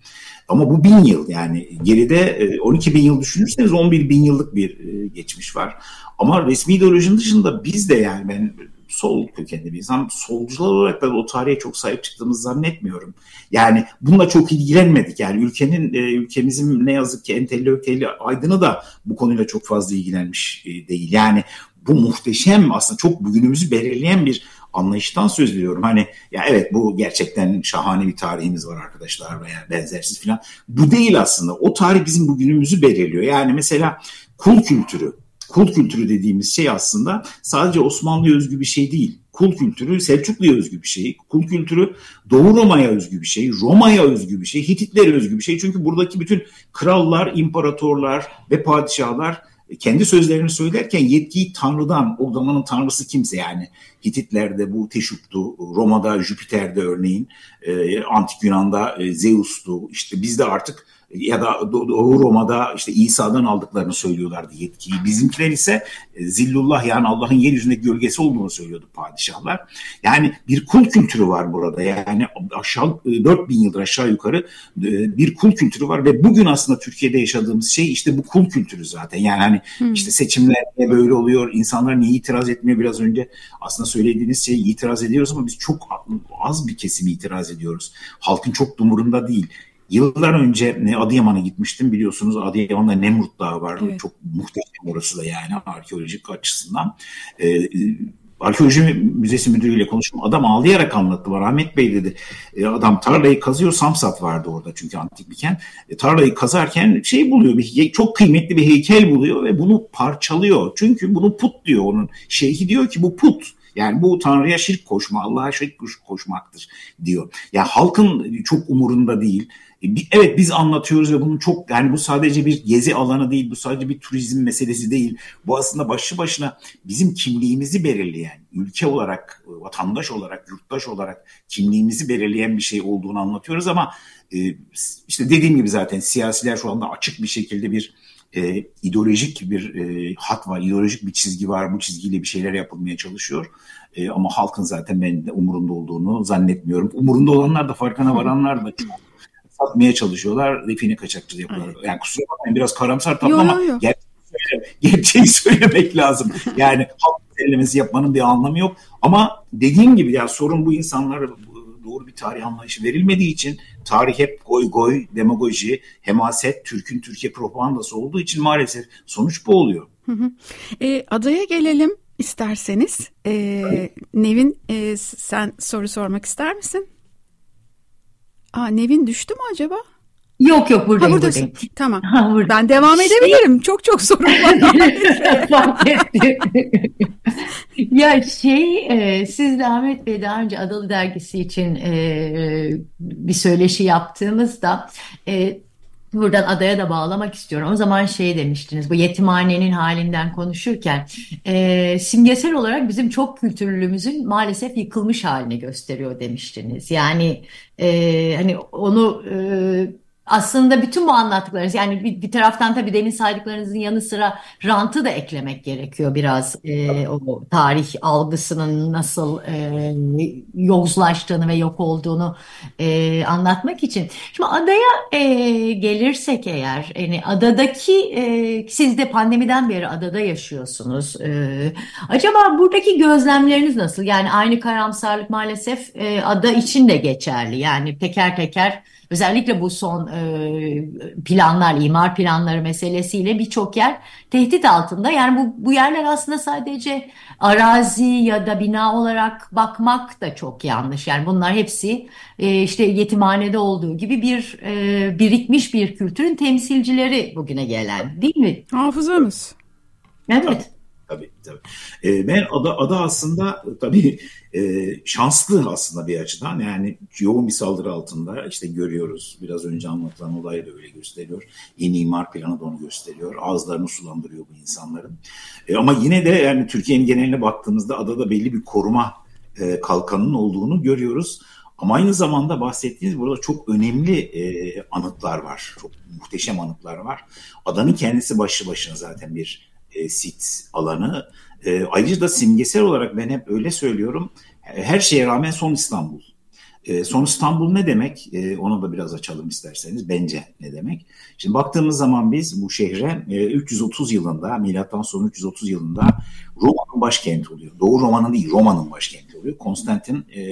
Ama 0.48 0.70
bu 0.70 0.84
bin 0.84 1.04
yıl 1.04 1.28
yani 1.28 1.68
geride 1.82 2.58
12 2.62 2.94
bin 2.94 3.02
yıl 3.02 3.20
düşünürseniz 3.20 3.72
11 3.72 4.08
bin 4.08 4.22
yıllık 4.22 4.54
bir 4.54 4.78
geçmiş 5.04 5.56
var. 5.56 5.76
Ama 6.20 6.46
resmi 6.46 6.74
ideolojinin 6.74 7.18
dışında 7.18 7.64
biz 7.64 7.88
de 7.88 7.94
yani 7.94 8.28
ben 8.28 8.54
sol 8.88 9.28
kökenli 9.28 9.72
bir 9.72 9.78
insan. 9.78 10.08
Solcular 10.10 10.68
olarak 10.68 11.02
da 11.02 11.10
o 11.10 11.26
tarihe 11.26 11.58
çok 11.58 11.76
sahip 11.76 12.04
çıktığımızı 12.04 12.42
zannetmiyorum. 12.42 13.14
Yani 13.50 13.84
bununla 14.00 14.28
çok 14.28 14.52
ilgilenmedik. 14.52 15.20
Yani 15.20 15.44
ülkenin, 15.44 15.94
e, 15.94 15.98
ülkemizin 15.98 16.86
ne 16.86 16.92
yazık 16.92 17.24
ki 17.24 17.34
entelektüeli 17.34 18.08
aydını 18.08 18.60
da 18.60 18.84
bu 19.06 19.16
konuyla 19.16 19.46
çok 19.46 19.66
fazla 19.66 19.96
ilgilenmiş 19.96 20.64
e, 20.66 20.88
değil. 20.88 21.12
Yani 21.12 21.44
bu 21.86 21.94
muhteşem 21.94 22.72
aslında 22.72 22.98
çok 22.98 23.20
bugünümüzü 23.20 23.70
belirleyen 23.70 24.26
bir 24.26 24.42
anlayıştan 24.72 25.28
söz 25.28 25.50
ediyorum. 25.50 25.82
Hani 25.82 26.06
ya 26.32 26.44
evet 26.48 26.74
bu 26.74 26.96
gerçekten 26.96 27.60
şahane 27.62 28.06
bir 28.06 28.16
tarihimiz 28.16 28.66
var 28.66 28.76
arkadaşlar 28.76 29.42
veya 29.42 29.66
benzersiz 29.70 30.24
falan. 30.24 30.40
Bu 30.68 30.90
değil 30.90 31.20
aslında. 31.20 31.54
O 31.54 31.74
tarih 31.74 32.04
bizim 32.04 32.28
bugünümüzü 32.28 32.82
belirliyor. 32.82 33.22
Yani 33.22 33.52
mesela 33.52 33.98
kul 34.38 34.62
kültürü 34.62 35.12
Kul 35.50 35.72
kültürü 35.72 36.08
dediğimiz 36.08 36.54
şey 36.54 36.70
aslında 36.70 37.22
sadece 37.42 37.80
Osmanlı'ya 37.80 38.34
özgü 38.36 38.60
bir 38.60 38.64
şey 38.64 38.92
değil. 38.92 39.18
Kul 39.32 39.56
kültürü 39.56 40.00
Selçuklu'ya 40.00 40.52
özgü 40.52 40.82
bir 40.82 40.88
şey. 40.88 41.16
Kul 41.28 41.42
kültürü 41.46 41.94
Doğu 42.30 42.56
Roma'ya 42.56 42.88
özgü 42.88 43.20
bir 43.20 43.26
şey. 43.26 43.50
Roma'ya 43.60 44.02
özgü 44.02 44.40
bir 44.40 44.46
şey. 44.46 44.68
Hititlere 44.68 45.12
özgü 45.12 45.38
bir 45.38 45.42
şey. 45.42 45.58
Çünkü 45.58 45.84
buradaki 45.84 46.20
bütün 46.20 46.42
krallar, 46.72 47.32
imparatorlar 47.34 48.26
ve 48.50 48.62
padişahlar 48.62 49.42
kendi 49.78 50.06
sözlerini 50.06 50.50
söylerken 50.50 51.04
yetkiyi 51.04 51.52
Tanrı'dan, 51.52 52.16
o 52.18 52.32
zamanın 52.32 52.62
Tanrısı 52.62 53.06
kimse 53.06 53.36
yani 53.36 53.68
Hititlerde 54.04 54.72
bu 54.72 54.88
Teşuk'tu, 54.88 55.56
Roma'da 55.58 56.22
Jüpiter'de 56.22 56.80
örneğin, 56.80 57.28
e, 57.62 58.02
Antik 58.02 58.42
Yunan'da 58.42 58.96
e, 59.02 59.12
Zeus'tu, 59.12 59.90
işte 59.90 60.22
bizde 60.22 60.44
artık 60.44 60.86
ya 61.14 61.40
da 61.40 61.72
Doğu 61.72 62.20
Roma'da 62.22 62.74
işte 62.76 62.92
İsa'dan 62.92 63.44
aldıklarını 63.44 63.92
söylüyorlardı 63.92 64.54
yetkiyi. 64.54 64.94
Bizimkiler 65.04 65.50
ise 65.50 65.84
e, 66.14 66.24
zillullah 66.24 66.86
yani 66.86 67.06
Allah'ın 67.06 67.34
yeryüzündeki 67.34 67.82
gölgesi 67.82 68.22
olduğunu 68.22 68.50
söylüyordu 68.50 68.88
padişahlar. 68.94 69.60
Yani 70.02 70.32
bir 70.48 70.66
kul 70.66 70.84
kültürü 70.84 71.26
var 71.26 71.52
burada. 71.52 71.82
Yani 71.82 72.26
aşağı 72.60 73.00
4000 73.04 73.60
e, 73.60 73.64
yıldır 73.64 73.80
aşağı 73.80 74.10
yukarı 74.10 74.46
e, 74.78 75.16
bir 75.16 75.34
kul 75.34 75.52
kültürü 75.52 75.88
var 75.88 76.04
ve 76.04 76.24
bugün 76.24 76.46
aslında 76.46 76.78
Türkiye'de 76.78 77.18
yaşadığımız 77.18 77.70
şey 77.70 77.92
işte 77.92 78.18
bu 78.18 78.22
kul 78.22 78.48
kültürü 78.48 78.84
zaten. 78.84 79.18
Yani 79.18 79.40
hani 79.40 79.60
hmm. 79.78 79.92
işte 79.92 80.10
seçimler 80.10 80.64
böyle 80.78 81.14
oluyor? 81.14 81.50
İnsanlar 81.52 82.00
niye 82.00 82.12
itiraz 82.12 82.48
etmiyor? 82.48 82.78
Biraz 82.78 83.00
önce 83.00 83.28
aslında 83.60 83.86
söylediğiniz 83.86 84.42
şey 84.42 84.70
itiraz 84.70 85.02
ediyoruz 85.02 85.32
ama 85.32 85.46
biz 85.46 85.58
çok 85.58 85.88
az 86.40 86.68
bir 86.68 86.76
kesim 86.76 87.08
itiraz 87.08 87.50
ediyoruz. 87.50 87.92
Halkın 88.20 88.52
çok 88.52 88.78
dumurunda 88.78 89.28
değil. 89.28 89.46
Yıllar 89.90 90.34
önce 90.34 90.96
Adıyaman'a 90.98 91.40
gitmiştim 91.40 91.92
biliyorsunuz 91.92 92.36
Adıyaman'da 92.36 92.92
Nemrut 92.92 93.38
Dağı 93.38 93.60
var. 93.60 93.80
Evet. 93.82 94.00
Çok 94.00 94.12
muhteşem 94.34 94.86
orası 94.86 95.18
da 95.18 95.24
yani 95.24 95.54
arkeolojik 95.66 96.30
açısından. 96.30 96.96
Ee, 97.42 97.68
Arkeoloji 98.40 98.80
Müzesi 99.14 99.50
müdürüyle 99.50 99.86
konuştum. 99.86 100.22
Adam 100.22 100.44
ağlayarak 100.44 100.96
anlattı 100.96 101.30
bana. 101.30 101.46
Ahmet 101.46 101.76
Bey 101.76 101.94
dedi. 101.94 102.14
E, 102.56 102.66
adam 102.66 103.00
tarlayı 103.00 103.40
kazıyor. 103.40 103.72
Samsat 103.72 104.22
vardı 104.22 104.48
orada 104.48 104.72
çünkü 104.74 104.98
antik 104.98 105.30
bir 105.30 105.34
kent. 105.34 105.58
E, 105.88 105.96
tarlayı 105.96 106.34
kazarken 106.34 107.02
şey 107.04 107.30
buluyor. 107.30 107.58
Bir, 107.58 107.92
çok 107.92 108.16
kıymetli 108.16 108.56
bir 108.56 108.66
heykel 108.66 109.10
buluyor 109.10 109.44
ve 109.44 109.58
bunu 109.58 109.88
parçalıyor. 109.92 110.72
Çünkü 110.76 111.14
bunu 111.14 111.36
put 111.36 111.64
diyor 111.64 111.84
onun. 111.84 112.08
Şeyhi 112.28 112.68
diyor 112.68 112.88
ki 112.88 113.02
bu 113.02 113.16
put. 113.16 113.44
Yani 113.74 114.02
bu 114.02 114.18
Tanrı'ya 114.18 114.58
şirk 114.58 114.86
koşma, 114.86 115.22
Allah'a 115.22 115.52
şirk 115.52 115.74
koşmaktır 116.06 116.68
diyor. 117.04 117.24
Ya 117.24 117.30
yani 117.52 117.68
halkın 117.68 118.42
çok 118.42 118.70
umurunda 118.70 119.20
değil. 119.20 119.48
E, 119.82 119.88
evet 120.12 120.38
biz 120.38 120.50
anlatıyoruz 120.50 121.12
ve 121.12 121.20
bunun 121.20 121.38
çok 121.38 121.70
yani 121.70 121.92
bu 121.92 121.98
sadece 121.98 122.46
bir 122.46 122.64
gezi 122.64 122.94
alanı 122.94 123.30
değil, 123.30 123.50
bu 123.50 123.56
sadece 123.56 123.88
bir 123.88 124.00
turizm 124.00 124.42
meselesi 124.42 124.90
değil. 124.90 125.16
Bu 125.46 125.58
aslında 125.58 125.88
başlı 125.88 126.18
başına 126.18 126.58
bizim 126.84 127.14
kimliğimizi 127.14 127.84
belirleyen, 127.84 128.40
ülke 128.52 128.86
olarak, 128.86 129.44
vatandaş 129.46 130.10
olarak, 130.10 130.48
yurttaş 130.50 130.88
olarak 130.88 131.24
kimliğimizi 131.48 132.08
belirleyen 132.08 132.56
bir 132.56 132.62
şey 132.62 132.82
olduğunu 132.82 133.18
anlatıyoruz 133.18 133.68
ama 133.68 133.92
e, 134.34 134.38
işte 135.08 135.30
dediğim 135.30 135.56
gibi 135.56 135.68
zaten 135.68 136.00
siyasiler 136.00 136.56
şu 136.56 136.70
anda 136.70 136.90
açık 136.90 137.22
bir 137.22 137.28
şekilde 137.28 137.72
bir 137.72 137.94
e, 138.36 138.64
ideolojik 138.82 139.50
bir 139.50 139.74
e, 139.74 140.14
hat 140.18 140.48
var, 140.48 140.60
ideolojik 140.60 141.06
bir 141.06 141.12
çizgi 141.12 141.48
var. 141.48 141.74
Bu 141.74 141.78
çizgiyle 141.78 142.22
bir 142.22 142.26
şeyler 142.26 142.52
yapılmaya 142.52 142.96
çalışıyor. 142.96 143.50
E, 143.94 144.10
ama 144.10 144.28
halkın 144.32 144.62
zaten 144.62 145.02
ben 145.02 145.26
de 145.26 145.32
umurunda 145.32 145.72
olduğunu 145.72 146.24
zannetmiyorum. 146.24 146.90
Umurunda 146.92 147.30
olanlar 147.30 147.68
da 147.68 147.74
farkına 147.74 148.16
varanlar 148.16 148.64
da 148.64 148.72
çok 148.76 149.09
satmaya 149.60 149.94
çalışıyorlar. 149.94 150.68
Define 150.68 150.96
kaçakçılığı 150.96 151.40
yapıyorlar. 151.40 151.74
Evet. 151.74 151.84
Yani 151.86 151.98
kusura 151.98 152.24
bakmayın 152.30 152.56
biraz 152.56 152.74
karamsar 152.74 153.20
tatlı 153.20 153.40
ama 153.40 153.60
yo, 153.62 153.78
gerçeği 154.80 155.26
söylemek 155.26 155.96
lazım. 155.96 156.32
Yani 156.56 156.86
halk 156.98 157.38
belirlemesi 157.38 157.78
yapmanın 157.78 158.14
bir 158.14 158.20
anlamı 158.20 158.58
yok. 158.58 158.76
Ama 159.02 159.44
dediğim 159.52 159.96
gibi 159.96 160.12
ya 160.12 160.28
sorun 160.28 160.66
bu 160.66 160.74
insanlara 160.74 161.28
doğru 161.84 162.06
bir 162.06 162.12
tarih 162.12 162.46
anlayışı 162.46 162.84
verilmediği 162.84 163.32
için 163.32 163.58
tarih 163.84 164.18
hep 164.18 164.40
goy 164.46 164.70
goy, 164.70 165.06
demagoji, 165.16 165.82
hemaset, 166.00 166.64
Türk'ün 166.64 167.00
Türkiye 167.00 167.32
propagandası 167.32 167.96
olduğu 167.96 168.20
için 168.20 168.42
maalesef 168.42 168.86
sonuç 169.06 169.46
bu 169.46 169.54
oluyor. 169.54 169.86
Hı 170.06 170.12
hı. 170.12 170.30
E, 170.80 171.06
adaya 171.10 171.44
gelelim 171.44 171.90
isterseniz. 172.18 173.10
E, 173.26 173.62
Nevin 174.14 174.58
e, 174.68 174.96
sen 174.96 175.52
soru 175.58 175.88
sormak 175.88 176.24
ister 176.24 176.56
misin? 176.56 176.88
Aa, 178.52 178.66
Nevin 178.66 179.06
düştü 179.06 179.34
mü 179.34 179.40
acaba? 179.52 179.76
Yok 180.40 180.70
yok 180.70 180.88
buradayım. 180.88 181.12
Ha, 181.12 181.18
buradasın. 181.18 181.42
buradayım. 181.42 181.70
Tamam. 181.76 182.02
Ha, 182.02 182.30
burada. 182.32 182.48
Ben 182.48 182.68
devam 182.68 182.96
şey... 182.96 183.06
edebilirim. 183.06 183.60
Çok 183.60 183.84
çok 183.84 184.02
sorun 184.02 184.24
var. 184.24 184.58
Fark 185.50 185.88
ya 187.76 188.22
şey 188.22 188.86
e, 188.90 189.26
siz 189.26 189.58
de 189.58 189.66
Ahmet 189.66 190.06
Bey 190.06 190.22
daha 190.22 190.42
önce 190.42 190.58
Adalı 190.58 190.88
Dergisi 190.88 191.40
için 191.40 191.74
e, 191.74 192.70
bir 193.00 193.32
söyleşi 193.32 193.84
yaptığımızda 193.84 194.90
e, 195.28 195.60
Buradan 196.12 196.42
adaya 196.42 196.78
da 196.78 196.90
bağlamak 196.90 197.34
istiyorum. 197.34 197.72
O 197.72 197.76
zaman 197.76 198.06
şey 198.06 198.36
demiştiniz 198.36 198.90
bu 198.90 198.94
yetimhanenin 198.94 199.72
halinden 199.72 200.32
konuşurken 200.32 201.06
e, 201.44 201.98
simgesel 201.98 202.54
olarak 202.54 202.88
bizim 202.88 203.08
çok 203.10 203.38
kültürlülüğümüzün 203.38 204.28
maalesef 204.28 204.76
yıkılmış 204.76 205.24
halini 205.24 205.58
gösteriyor 205.58 206.20
demiştiniz. 206.20 206.90
Yani 206.90 207.44
e, 207.78 208.36
hani 208.36 208.58
onu 208.58 209.24
e, 209.30 209.36
aslında 210.30 210.82
bütün 210.82 211.06
bu 211.06 211.12
anlattıklarınız 211.12 211.74
yani 211.74 212.04
bir, 212.04 212.22
bir 212.22 212.30
taraftan 212.30 212.74
tabii 212.74 212.92
demin 212.92 213.10
saydıklarınızın 213.10 213.78
yanı 213.78 214.00
sıra 214.00 214.38
rantı 214.64 215.04
da 215.04 215.08
eklemek 215.08 215.64
gerekiyor 215.64 216.14
biraz 216.14 216.56
e, 216.64 217.08
o 217.08 217.44
tarih 217.50 217.94
algısının 218.02 218.92
nasıl 218.92 219.40
e, 219.42 219.94
yozlaştığını 220.54 221.48
ve 221.48 221.54
yok 221.54 221.80
olduğunu 221.80 222.36
e, 222.78 223.24
anlatmak 223.24 223.82
için. 223.82 224.10
Şimdi 224.32 224.48
adaya 224.48 224.90
e, 225.12 225.72
gelirsek 225.72 226.46
eğer 226.46 226.92
yani 226.96 227.22
adadaki 227.24 227.92
e, 227.92 228.68
siz 228.68 228.98
de 228.98 229.10
pandemiden 229.10 229.68
beri 229.68 229.88
adada 229.88 230.20
yaşıyorsunuz. 230.20 231.20
E, 231.20 231.72
acaba 232.08 232.58
buradaki 232.58 232.98
gözlemleriniz 232.98 233.76
nasıl? 233.76 234.02
Yani 234.02 234.32
aynı 234.32 234.60
karamsarlık 234.60 235.30
maalesef 235.30 235.96
e, 235.96 236.22
ada 236.22 236.50
için 236.50 236.88
de 236.88 236.96
geçerli. 236.96 237.56
Yani 237.58 237.98
teker 237.98 238.36
teker 238.36 238.82
özellikle 239.10 239.60
bu 239.60 239.70
son 239.70 240.06
e, 240.06 241.22
planlar, 241.24 241.80
imar 241.80 242.14
planları 242.14 242.62
meselesiyle 242.62 243.38
birçok 243.38 243.76
yer 243.76 243.98
tehdit 244.30 244.64
altında. 244.64 245.10
Yani 245.10 245.38
bu, 245.38 245.66
bu 245.66 245.72
yerler 245.72 246.04
aslında 246.04 246.38
sadece 246.38 247.10
arazi 247.40 248.04
ya 248.04 248.46
da 248.46 248.60
bina 248.60 248.96
olarak 248.96 249.48
bakmak 249.52 250.20
da 250.20 250.34
çok 250.34 250.64
yanlış. 250.64 251.06
Yani 251.06 251.26
bunlar 251.26 251.54
hepsi 251.54 252.08
e, 252.38 252.62
işte 252.62 252.84
yetimhanede 252.84 253.58
olduğu 253.58 253.96
gibi 253.96 254.22
bir 254.22 254.58
e, 254.62 255.18
birikmiş 255.18 255.74
bir 255.74 255.96
kültürün 255.96 256.34
temsilcileri 256.34 257.32
bugüne 257.36 257.64
gelen 257.64 258.22
değil 258.22 258.36
mi? 258.36 258.62
Hafızamız. 258.70 259.54
Evet. 260.28 260.70
Tabii 261.10 261.30
tabii. 261.44 261.58
E, 262.04 262.28
ben 262.28 262.46
ada, 262.50 262.78
ada 262.78 263.00
aslında 263.00 263.64
tabii 263.80 264.18
e, 264.54 264.90
şanslı 265.04 265.70
aslında 265.70 266.06
bir 266.06 266.20
açıdan. 266.20 266.60
Yani 266.60 266.98
yoğun 267.20 267.46
bir 267.46 267.52
saldırı 267.52 267.92
altında 267.92 268.46
işte 268.46 268.66
görüyoruz. 268.66 269.38
Biraz 269.42 269.64
önce 269.64 269.88
anlatılan 269.88 270.38
olay 270.38 270.66
da 270.66 270.70
öyle 270.70 270.88
gösteriyor. 270.88 271.42
Yeni 271.78 271.98
imar 271.98 272.32
planı 272.32 272.60
da 272.60 272.64
onu 272.64 272.78
gösteriyor. 272.78 273.34
Ağızlarını 273.40 273.88
sulandırıyor 273.88 274.44
bu 274.50 274.60
insanların. 274.60 275.18
E, 275.68 275.76
ama 275.76 275.92
yine 275.92 276.24
de 276.24 276.30
yani 276.30 276.66
Türkiye'nin 276.66 277.06
geneline 277.06 277.40
baktığımızda 277.40 277.98
adada 277.98 278.30
belli 278.30 278.52
bir 278.52 278.64
koruma 278.64 279.14
e, 279.60 279.80
kalkanının 279.80 280.34
olduğunu 280.34 280.82
görüyoruz. 280.82 281.40
Ama 281.78 281.94
aynı 281.94 282.14
zamanda 282.14 282.60
bahsettiğiniz 282.60 283.18
burada 283.18 283.40
çok 283.40 283.68
önemli 283.68 284.18
e, 284.20 284.42
anıtlar 284.90 285.38
var. 285.38 285.74
Çok 285.80 285.90
muhteşem 286.20 286.60
anıtlar 286.60 286.96
var. 286.96 287.24
Adanın 287.64 287.92
kendisi 287.92 288.38
başlı 288.38 288.66
başına 288.66 288.96
zaten 288.96 289.34
bir 289.34 289.69
e, 289.94 290.08
sit 290.08 290.68
alanı. 290.72 291.26
E, 291.64 291.84
ayrıca 291.84 292.20
da 292.20 292.28
simgesel 292.28 292.82
olarak 292.82 293.16
ben 293.16 293.28
hep 293.28 293.50
öyle 293.50 293.70
söylüyorum. 293.70 294.30
Her 294.60 295.00
şeye 295.00 295.26
rağmen 295.26 295.50
son 295.50 295.72
İstanbul. 295.72 296.20
E, 296.84 297.04
son 297.04 297.24
İstanbul 297.24 297.72
ne 297.72 297.86
demek? 297.86 298.34
E, 298.34 298.58
onu 298.58 298.82
da 298.82 298.92
biraz 298.92 299.14
açalım 299.14 299.48
isterseniz. 299.48 300.08
Bence 300.08 300.44
ne 300.60 300.72
demek? 300.72 301.06
Şimdi 301.38 301.54
baktığımız 301.54 301.96
zaman 301.96 302.32
biz 302.32 302.62
bu 302.62 302.70
şehre 302.70 303.24
e, 303.28 303.44
330 303.44 304.12
yılında, 304.12 304.58
milattan 304.58 305.02
sonra 305.02 305.28
330 305.28 305.68
yılında 305.68 306.02
Roma'nın 306.56 307.00
başkenti 307.00 307.54
oluyor. 307.54 307.72
Doğu 307.80 308.00
Roma'nın 308.00 308.32
değil, 308.32 308.50
Roma'nın 308.50 308.90
başkenti 308.90 309.29
oluyor. 309.40 309.58
Konstantin 309.58 310.24
e, 310.34 310.42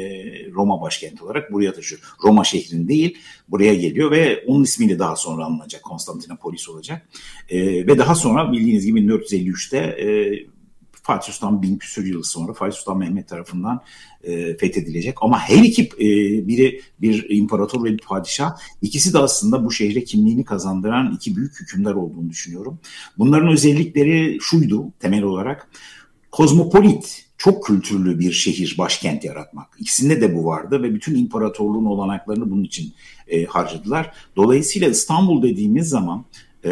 Roma 0.53 0.81
başkenti 0.81 1.25
olarak 1.25 1.53
buraya 1.53 1.73
taşıyor. 1.73 2.01
Roma 2.25 2.45
şehrin 2.45 2.89
değil, 2.89 3.19
buraya 3.49 3.75
geliyor 3.75 4.11
ve 4.11 4.45
onun 4.47 4.65
ismiyle 4.65 4.99
daha 4.99 5.17
sonra 5.17 5.45
anılacak. 5.45 5.83
Konstantinopolis 5.83 6.69
olacak. 6.69 7.09
E, 7.49 7.87
ve 7.87 7.99
daha 7.99 8.15
sonra 8.15 8.53
bildiğiniz 8.53 8.87
gibi 8.87 9.01
1453'te 9.01 9.79
e, 9.79 10.07
Fatih 11.09 11.33
Sultan 11.33 11.63
bin 11.63 11.77
küsur 11.77 12.05
yıl 12.05 12.23
sonra 12.23 12.53
Fatih 12.53 12.77
Sultan 12.77 12.99
Mehmet 12.99 13.29
tarafından 13.29 13.83
e, 14.25 14.57
fethedilecek. 14.57 15.17
Ama 15.21 15.39
her 15.39 15.63
iki 15.63 15.83
e, 15.83 16.09
biri 16.49 16.81
bir 17.01 17.27
imparator 17.31 17.85
ve 17.85 17.93
bir 17.93 17.99
padişah 17.99 18.57
ikisi 18.83 19.13
de 19.13 19.19
aslında 19.19 19.65
bu 19.65 19.73
şehre 19.73 20.05
kimliğini 20.05 20.45
kazandıran 20.45 21.13
iki 21.15 21.37
büyük 21.37 21.61
hükümdar 21.61 21.95
olduğunu 21.95 22.31
düşünüyorum. 22.31 22.79
Bunların 23.19 23.49
özellikleri 23.49 24.39
şuydu 24.41 24.93
temel 25.01 25.23
olarak. 25.23 25.71
Kozmopolit, 26.31 27.28
çok 27.39 27.65
kültürlü 27.65 28.19
bir 28.19 28.33
şehir, 28.33 28.75
başkent 28.79 29.25
yaratmak. 29.25 29.67
İkisinde 29.79 30.21
de 30.21 30.37
bu 30.37 30.45
vardı 30.45 30.83
ve 30.83 30.95
bütün 30.95 31.15
imparatorluğun 31.15 31.85
olanaklarını 31.85 32.51
bunun 32.51 32.65
için 32.65 32.93
e, 33.29 33.45
harcadılar. 33.45 34.13
Dolayısıyla 34.37 34.89
İstanbul 34.89 35.43
dediğimiz 35.43 35.89
zaman 35.89 36.25
e, 36.65 36.71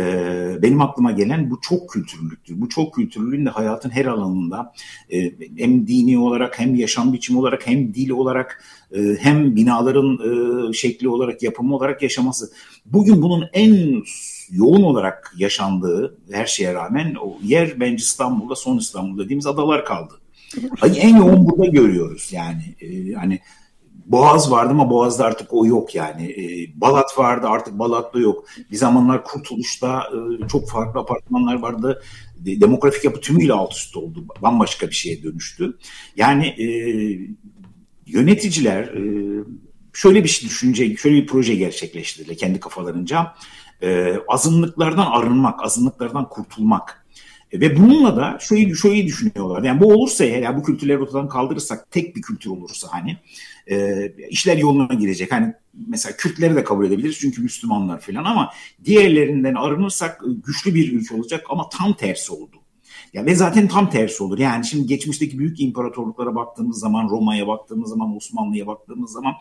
benim 0.62 0.80
aklıma 0.80 1.12
gelen 1.12 1.50
bu 1.50 1.60
çok 1.60 1.90
kültürlülüktür. 1.90 2.60
Bu 2.60 2.68
çok 2.68 2.94
kültürlülüğün 2.94 3.46
de 3.46 3.50
hayatın 3.50 3.90
her 3.90 4.06
alanında 4.06 4.72
e, 5.12 5.32
hem 5.56 5.86
dini 5.86 6.18
olarak 6.18 6.58
hem 6.58 6.74
yaşam 6.74 7.12
biçimi 7.12 7.38
olarak 7.38 7.66
hem 7.66 7.94
dil 7.94 8.10
olarak 8.10 8.64
e, 8.92 9.00
hem 9.20 9.56
binaların 9.56 10.18
e, 10.18 10.72
şekli 10.72 11.08
olarak 11.08 11.42
yapımı 11.42 11.76
olarak 11.76 12.02
yaşaması. 12.02 12.52
Bugün 12.86 13.22
bunun 13.22 13.44
en 13.52 14.02
yoğun 14.50 14.82
olarak 14.82 15.34
yaşandığı 15.38 16.18
her 16.30 16.46
şeye 16.46 16.74
rağmen 16.74 17.14
o 17.20 17.38
yer 17.42 17.80
bence 17.80 18.02
İstanbul'da 18.02 18.54
son 18.54 18.78
İstanbul 18.78 19.24
dediğimiz 19.24 19.46
adalar 19.46 19.84
kaldı. 19.84 20.14
En 20.96 21.16
yoğun 21.16 21.46
burada 21.46 21.66
görüyoruz 21.66 22.28
yani. 22.32 22.74
E, 22.80 23.12
hani 23.12 23.40
Boğaz 24.06 24.50
vardı 24.50 24.70
ama 24.70 24.90
Boğaz'da 24.90 25.24
artık 25.24 25.54
o 25.54 25.66
yok 25.66 25.94
yani. 25.94 26.24
E, 26.24 26.44
Balat 26.80 27.18
vardı 27.18 27.46
artık 27.48 27.78
Balat'ta 27.78 28.18
yok. 28.18 28.44
Bir 28.70 28.76
zamanlar 28.76 29.24
Kurtuluş'ta 29.24 30.02
e, 30.44 30.48
çok 30.48 30.70
farklı 30.70 31.00
apartmanlar 31.00 31.54
vardı. 31.54 32.02
De, 32.38 32.60
demografik 32.60 33.04
yapı 33.04 33.20
tümüyle 33.20 33.52
alt 33.52 33.72
üst 33.72 33.96
oldu. 33.96 34.24
Bambaşka 34.42 34.88
bir 34.88 34.94
şeye 34.94 35.22
dönüştü. 35.22 35.78
Yani 36.16 36.46
e, 36.46 36.66
yöneticiler 38.06 38.82
e, 38.82 39.02
şöyle 39.92 40.24
bir 40.24 40.28
şey 40.28 40.48
düşünce, 40.48 40.96
şöyle 40.96 41.16
bir 41.16 41.26
proje 41.26 41.54
gerçekleştirdiler 41.54 42.36
kendi 42.36 42.60
kafalarınca. 42.60 43.34
E, 43.82 44.16
azınlıklardan 44.28 45.06
arınmak, 45.06 45.64
azınlıklardan 45.64 46.28
kurtulmak. 46.28 47.05
E, 47.52 47.60
ve 47.60 47.76
bununla 47.76 48.16
da 48.16 48.38
şöyle, 48.40 48.74
şöyle 48.74 49.06
düşünüyorlar. 49.06 49.62
Yani 49.62 49.80
bu 49.80 49.92
olursa 49.92 50.24
eğer 50.24 50.42
yani 50.42 50.56
bu 50.56 50.62
kültürleri 50.62 50.98
ortadan 50.98 51.28
kaldırırsak 51.28 51.90
tek 51.90 52.16
bir 52.16 52.22
kültür 52.22 52.50
olursa 52.50 52.88
hani 52.90 53.16
e, 53.70 54.08
işler 54.28 54.56
yoluna 54.56 54.94
girecek. 54.94 55.32
Hani 55.32 55.54
mesela 55.88 56.16
Kürtleri 56.16 56.56
de 56.56 56.64
kabul 56.64 56.86
edebiliriz 56.86 57.18
çünkü 57.18 57.42
Müslümanlar 57.42 58.00
falan 58.00 58.24
ama 58.24 58.52
diğerlerinden 58.84 59.54
arınırsak 59.54 60.20
güçlü 60.46 60.74
bir 60.74 60.92
ülke 60.92 61.14
olacak 61.14 61.46
ama 61.48 61.68
tam 61.68 61.92
tersi 61.92 62.32
oldu. 62.32 62.56
Ya 63.16 63.26
ve 63.26 63.34
zaten 63.34 63.68
tam 63.68 63.90
tersi 63.90 64.22
olur. 64.22 64.38
Yani 64.38 64.66
şimdi 64.66 64.86
geçmişteki 64.86 65.38
büyük 65.38 65.60
imparatorluklara 65.60 66.34
baktığımız 66.34 66.80
zaman, 66.80 67.08
Roma'ya 67.08 67.46
baktığımız 67.46 67.90
zaman, 67.90 68.16
Osmanlı'ya 68.16 68.66
baktığımız 68.66 69.12
zaman 69.12 69.34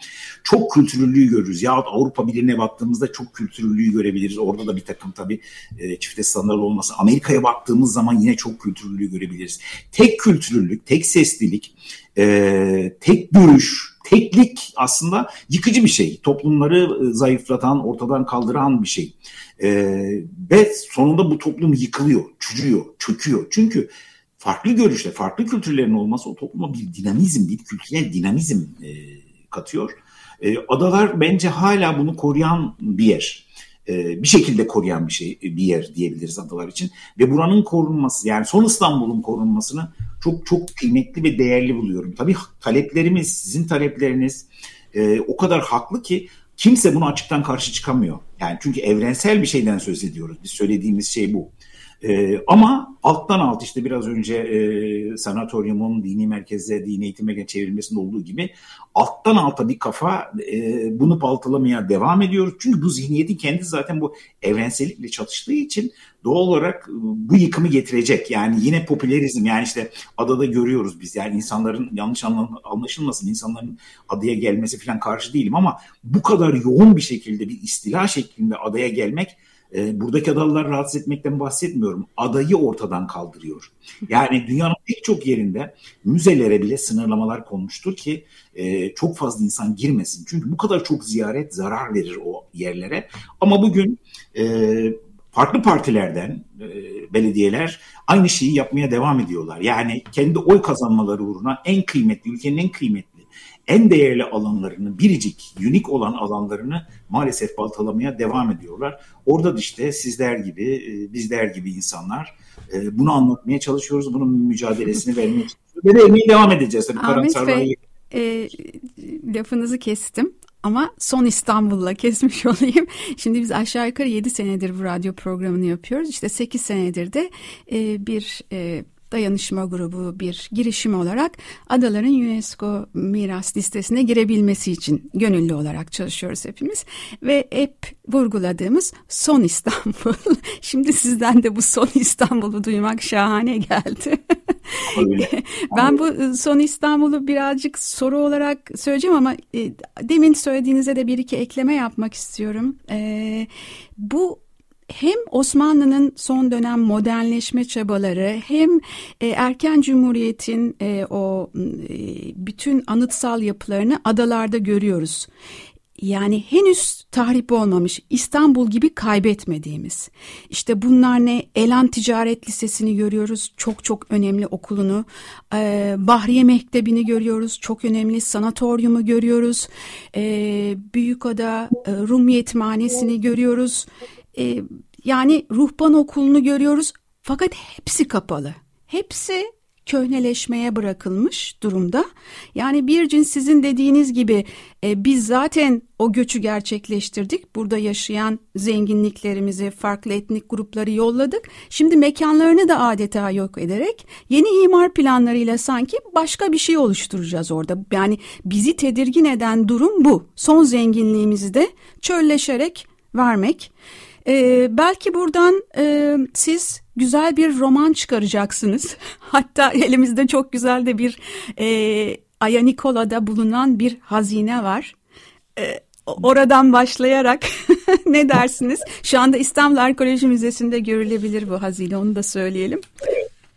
çok 0.43 0.71
kültürlülüğü 0.71 1.29
görürüz. 1.29 1.63
Ya 1.63 1.71
Avrupa 1.71 2.27
Birliği'ne 2.27 2.57
baktığımızda 2.57 3.11
çok 3.11 3.33
kültürlülüğü 3.33 3.91
görebiliriz. 3.91 4.37
Orada 4.37 4.67
da 4.67 4.75
bir 4.75 4.85
takım 4.85 5.11
tabii 5.11 5.41
e, 5.77 5.99
çifte 5.99 6.23
standart 6.23 6.59
olması. 6.59 6.93
Amerika'ya 6.97 7.43
baktığımız 7.43 7.93
zaman 7.93 8.19
yine 8.19 8.35
çok 8.35 8.59
kültürlülüğü 8.59 9.11
görebiliriz. 9.11 9.59
Tek 9.91 10.19
kültürlülük, 10.19 10.85
tek 10.85 11.05
seslilik, 11.05 11.75
e, 12.17 12.97
tek 13.01 13.31
görüş, 13.31 13.94
teklik 14.05 14.73
aslında 14.75 15.29
yıkıcı 15.49 15.83
bir 15.83 15.89
şey. 15.89 16.19
Toplumları 16.23 17.09
e, 17.09 17.13
zayıflatan, 17.13 17.87
ortadan 17.87 18.25
kaldıran 18.25 18.83
bir 18.83 18.87
şey. 18.87 19.13
E, 19.63 19.69
ve 20.51 20.73
sonunda 20.89 21.31
bu 21.31 21.37
toplum 21.37 21.73
yıkılıyor, 21.73 22.23
çürüyor, 22.39 22.85
çöküyor. 22.99 23.47
Çünkü 23.51 23.89
farklı 24.37 24.71
görüşle, 24.71 25.11
farklı 25.11 25.45
kültürlerin 25.45 25.93
olması 25.93 26.29
o 26.29 26.35
topluma 26.35 26.73
bir 26.73 26.93
dinamizm, 26.93 27.49
bir 27.49 27.57
kültürel 27.57 28.13
dinamizm 28.13 28.59
e, 28.83 28.89
katıyor. 29.49 29.91
E, 30.41 30.57
adalar 30.67 31.21
bence 31.21 31.49
hala 31.49 31.99
bunu 31.99 32.15
koruyan 32.15 32.75
bir 32.79 33.05
yer. 33.05 33.44
E, 33.89 34.23
bir 34.23 34.27
şekilde 34.27 34.67
koruyan 34.67 35.07
bir 35.07 35.13
şey, 35.13 35.39
bir 35.41 35.63
yer 35.63 35.95
diyebiliriz 35.95 36.39
adalar 36.39 36.67
için. 36.67 36.91
Ve 37.19 37.31
buranın 37.31 37.63
korunması, 37.63 38.27
yani 38.27 38.45
son 38.45 38.65
İstanbul'un 38.65 39.21
korunmasını 39.21 39.91
çok 40.23 40.45
çok 40.45 40.75
kıymetli 40.75 41.23
ve 41.23 41.37
değerli 41.37 41.75
buluyorum. 41.75 42.15
Tabii 42.17 42.35
taleplerimiz, 42.61 43.33
sizin 43.37 43.67
talepleriniz 43.67 44.45
e, 44.93 45.19
o 45.19 45.37
kadar 45.37 45.61
haklı 45.61 46.03
ki 46.03 46.27
kimse 46.57 46.95
buna 46.95 47.05
açıktan 47.05 47.43
karşı 47.43 47.73
çıkamıyor. 47.73 48.19
Yani 48.39 48.57
çünkü 48.61 48.79
evrensel 48.81 49.41
bir 49.41 49.47
şeyden 49.47 49.77
söz 49.77 50.03
ediyoruz. 50.03 50.37
Biz 50.43 50.51
söylediğimiz 50.51 51.07
şey 51.07 51.33
bu. 51.33 51.49
E, 52.03 52.41
ama 52.47 52.97
alttan 53.03 53.39
alt 53.39 53.63
işte 53.63 53.85
biraz 53.85 54.07
önce 54.07 54.35
e, 54.35 55.17
sanatoryumun 55.17 56.03
dini 56.03 56.27
merkeze, 56.27 56.85
dini 56.85 57.03
eğitime 57.03 57.47
çevrilmesinde 57.47 57.99
olduğu 57.99 58.21
gibi 58.21 58.49
alttan 58.95 59.35
alta 59.35 59.69
bir 59.69 59.79
kafa 59.79 60.31
e, 60.51 60.99
bunu 60.99 61.21
baltalamaya 61.21 61.89
devam 61.89 62.21
ediyor. 62.21 62.55
Çünkü 62.59 62.81
bu 62.81 62.89
zihniyetin 62.89 63.35
kendi 63.35 63.63
zaten 63.63 64.01
bu 64.01 64.15
evrensellikle 64.41 65.09
çatıştığı 65.09 65.53
için 65.53 65.91
doğal 66.23 66.35
olarak 66.35 66.89
bu 67.03 67.35
yıkımı 67.35 67.67
getirecek. 67.67 68.31
Yani 68.31 68.57
yine 68.61 68.85
popülerizm 68.85 69.45
yani 69.45 69.63
işte 69.63 69.91
adada 70.17 70.45
görüyoruz 70.45 71.01
biz 71.01 71.15
yani 71.15 71.35
insanların 71.35 71.89
yanlış 71.93 72.23
anlaşılmasın 72.63 73.27
insanların 73.27 73.77
adaya 74.09 74.33
gelmesi 74.33 74.79
falan 74.79 74.99
karşı 74.99 75.33
değilim 75.33 75.55
ama 75.55 75.77
bu 76.03 76.21
kadar 76.21 76.53
yoğun 76.53 76.95
bir 76.95 77.01
şekilde 77.01 77.49
bir 77.49 77.61
istila 77.61 78.07
şeklinde 78.07 78.55
adaya 78.55 78.87
gelmek 78.87 79.37
e, 79.75 80.01
buradaki 80.01 80.31
adalılar 80.31 80.67
rahatsız 80.67 81.01
etmekten 81.01 81.39
bahsetmiyorum. 81.39 82.07
Adayı 82.17 82.55
ortadan 82.55 83.07
kaldırıyor. 83.07 83.71
Yani 84.09 84.45
dünyanın 84.47 84.75
pek 84.85 85.03
çok 85.03 85.27
yerinde 85.27 85.75
müzelere 86.05 86.61
bile 86.61 86.77
sınırlamalar 86.77 87.45
konmuştur 87.45 87.95
ki 87.95 88.25
e, 88.55 88.93
çok 88.93 89.17
fazla 89.17 89.45
insan 89.45 89.75
girmesin. 89.75 90.25
Çünkü 90.27 90.51
bu 90.51 90.57
kadar 90.57 90.83
çok 90.83 91.03
ziyaret 91.03 91.55
zarar 91.55 91.93
verir 91.93 92.17
o 92.25 92.45
yerlere. 92.53 93.07
Ama 93.41 93.61
bugün 93.61 93.99
e, 94.37 94.43
farklı 95.31 95.61
partilerden 95.61 96.43
e, 96.59 96.67
belediyeler 97.13 97.79
aynı 98.07 98.29
şeyi 98.29 98.55
yapmaya 98.55 98.91
devam 98.91 99.19
ediyorlar. 99.19 99.59
Yani 99.59 100.03
kendi 100.11 100.39
oy 100.39 100.61
kazanmaları 100.61 101.23
uğruna 101.23 101.61
en 101.65 101.81
kıymetli, 101.81 102.31
ülkenin 102.31 102.57
en 102.57 102.69
kıymetli, 102.69 103.14
en 103.67 103.89
değerli 103.89 104.23
alanlarını, 104.23 104.99
biricik, 104.99 105.55
unik 105.59 105.89
olan 105.89 106.13
alanlarını 106.13 106.87
maalesef 107.09 107.57
baltalamaya 107.57 108.19
devam 108.19 108.51
ediyorlar. 108.51 109.01
Orada 109.25 109.55
da 109.55 109.59
işte 109.59 109.91
sizler 109.91 110.37
gibi, 110.37 110.75
e, 110.75 111.13
bizler 111.13 111.45
gibi 111.45 111.71
insanlar 111.71 112.35
e, 112.73 112.97
bunu 112.97 113.11
anlatmaya 113.11 113.59
çalışıyoruz. 113.59 114.13
Bunun 114.13 114.29
mücadelesini 114.29 115.17
vermeye 115.17 115.47
çalışıyoruz. 115.47 115.85
Ve 115.85 116.03
vermeye 116.03 116.29
devam 116.29 116.51
edeceğiz. 116.51 116.87
Tabii 116.87 116.99
Ahmet 116.99 117.47
Bey, 117.47 117.75
e, 118.13 118.49
lafınızı 119.35 119.77
kestim. 119.77 120.33
Ama 120.63 120.93
son 120.99 121.25
İstanbul'la 121.25 121.93
kesmiş 121.93 122.45
olayım. 122.45 122.87
Şimdi 123.17 123.41
biz 123.41 123.51
aşağı 123.51 123.87
yukarı 123.87 124.07
7 124.07 124.29
senedir 124.29 124.79
bu 124.79 124.83
radyo 124.83 125.13
programını 125.13 125.65
yapıyoruz. 125.65 126.09
İşte 126.09 126.29
8 126.29 126.61
senedir 126.61 127.13
de 127.13 127.29
e, 127.71 128.07
bir 128.07 128.41
e, 128.51 128.85
dayanışma 129.15 129.65
grubu 129.65 130.19
bir 130.19 130.49
girişim 130.51 130.99
olarak 130.99 131.31
adaların 131.69 132.13
UNESCO 132.13 132.85
miras 132.93 133.57
listesine 133.57 134.03
girebilmesi 134.03 134.71
için 134.71 135.09
gönüllü 135.13 135.53
olarak 135.53 135.91
çalışıyoruz 135.91 136.45
hepimiz. 136.45 136.85
Ve 137.23 137.47
hep 137.51 137.75
vurguladığımız 138.07 138.93
son 139.09 139.43
İstanbul. 139.43 140.13
Şimdi 140.61 140.93
sizden 140.93 141.43
de 141.43 141.55
bu 141.55 141.61
son 141.61 141.89
İstanbul'u 141.95 142.63
duymak 142.63 143.01
şahane 143.01 143.57
geldi. 143.57 144.17
ben 145.77 145.99
bu 145.99 146.37
son 146.37 146.59
İstanbul'u 146.59 147.27
birazcık 147.27 147.79
soru 147.79 148.17
olarak 148.17 148.71
söyleyeceğim 148.75 149.15
ama 149.15 149.33
e, 149.55 149.73
demin 150.01 150.33
söylediğinize 150.33 150.95
de 150.95 151.07
bir 151.07 151.17
iki 151.17 151.37
ekleme 151.37 151.75
yapmak 151.75 152.13
istiyorum. 152.13 152.75
E, 152.89 153.47
bu 153.97 154.44
hem 154.87 155.17
Osmanlı'nın 155.31 156.13
son 156.15 156.51
dönem 156.51 156.79
modernleşme 156.79 157.65
çabaları 157.65 158.41
hem 158.47 158.69
e, 159.21 159.27
erken 159.27 159.81
cumhuriyetin 159.81 160.75
e, 160.81 161.05
o 161.09 161.51
e, 161.89 161.97
bütün 162.35 162.83
anıtsal 162.87 163.41
yapılarını 163.41 164.01
adalarda 164.03 164.57
görüyoruz. 164.57 165.27
Yani 166.01 166.43
henüz 166.49 167.03
tahrip 167.11 167.51
olmamış 167.51 167.99
İstanbul 168.09 168.69
gibi 168.69 168.95
kaybetmediğimiz. 168.95 170.09
İşte 170.49 170.81
bunlar 170.81 171.25
ne? 171.25 171.45
Elan 171.55 171.87
Ticaret 171.87 172.49
Lisesi'ni 172.49 172.95
görüyoruz. 172.95 173.53
Çok 173.57 173.83
çok 173.83 174.11
önemli 174.11 174.47
okulunu. 174.47 175.05
Ee, 175.53 175.95
Bahriye 175.97 176.43
Mektebi'ni 176.43 177.05
görüyoruz. 177.05 177.59
Çok 177.61 177.85
önemli 177.85 178.21
sanatoryumu 178.21 179.05
görüyoruz. 179.05 179.67
Ee, 180.15 180.77
Büyükada 180.93 181.69
e, 181.85 181.91
Rum 181.91 182.29
Yetimhanesi'ni 182.29 183.21
görüyoruz. 183.21 183.85
E, 184.37 184.61
yani 185.03 185.45
ruhban 185.51 185.93
okulunu 185.93 186.43
görüyoruz 186.43 186.93
fakat 187.21 187.53
hepsi 187.53 188.07
kapalı. 188.07 188.53
Hepsi 188.87 189.45
köhneleşmeye 189.85 190.75
bırakılmış 190.75 191.63
durumda. 191.63 192.05
Yani 192.55 192.87
bir 192.87 193.07
cins 193.07 193.29
sizin 193.29 193.63
dediğiniz 193.63 194.13
gibi 194.13 194.45
e, 194.83 195.03
biz 195.03 195.27
zaten 195.27 195.81
o 195.99 196.11
göçü 196.11 196.39
gerçekleştirdik. 196.39 197.55
Burada 197.55 197.77
yaşayan 197.77 198.39
zenginliklerimizi, 198.55 199.71
farklı 199.71 200.13
etnik 200.13 200.49
grupları 200.49 200.91
yolladık. 200.91 201.49
Şimdi 201.69 201.97
mekanlarını 201.97 202.67
da 202.67 202.79
adeta 202.79 203.31
yok 203.31 203.57
ederek 203.57 204.07
yeni 204.29 204.63
imar 204.63 204.93
planlarıyla 204.93 205.57
sanki 205.57 205.97
başka 206.15 206.51
bir 206.51 206.57
şey 206.57 206.77
oluşturacağız 206.77 207.51
orada. 207.51 207.77
Yani 207.91 208.17
bizi 208.45 208.75
tedirgin 208.75 209.25
eden 209.25 209.67
durum 209.67 210.05
bu. 210.05 210.23
Son 210.35 210.63
zenginliğimizi 210.63 211.53
de 211.53 211.69
çölleşerek 212.01 212.87
vermek. 213.15 213.71
Ee, 214.27 214.67
belki 214.71 215.13
buradan 215.13 215.63
e, 215.77 216.17
siz 216.33 216.81
güzel 216.95 217.37
bir 217.37 217.59
roman 217.59 217.93
çıkaracaksınız. 217.93 218.97
Hatta 219.19 219.71
elimizde 219.71 220.27
çok 220.27 220.51
güzel 220.51 220.85
de 220.85 220.97
bir 220.97 221.19
e, 221.59 222.17
Aya 222.39 222.63
Nikola'da 222.63 223.27
bulunan 223.27 223.79
bir 223.79 223.97
hazine 223.99 224.63
var. 224.63 224.95
E, 225.59 225.79
oradan 226.07 226.73
başlayarak 226.73 227.43
ne 228.05 228.29
dersiniz? 228.29 228.79
Şu 229.03 229.19
anda 229.19 229.37
İstanbul 229.37 229.77
Arkeoloji 229.77 230.27
Müzesi'nde 230.27 230.79
görülebilir 230.79 231.49
bu 231.49 231.61
hazine 231.61 231.97
onu 231.97 232.15
da 232.15 232.23
söyleyelim. 232.23 232.81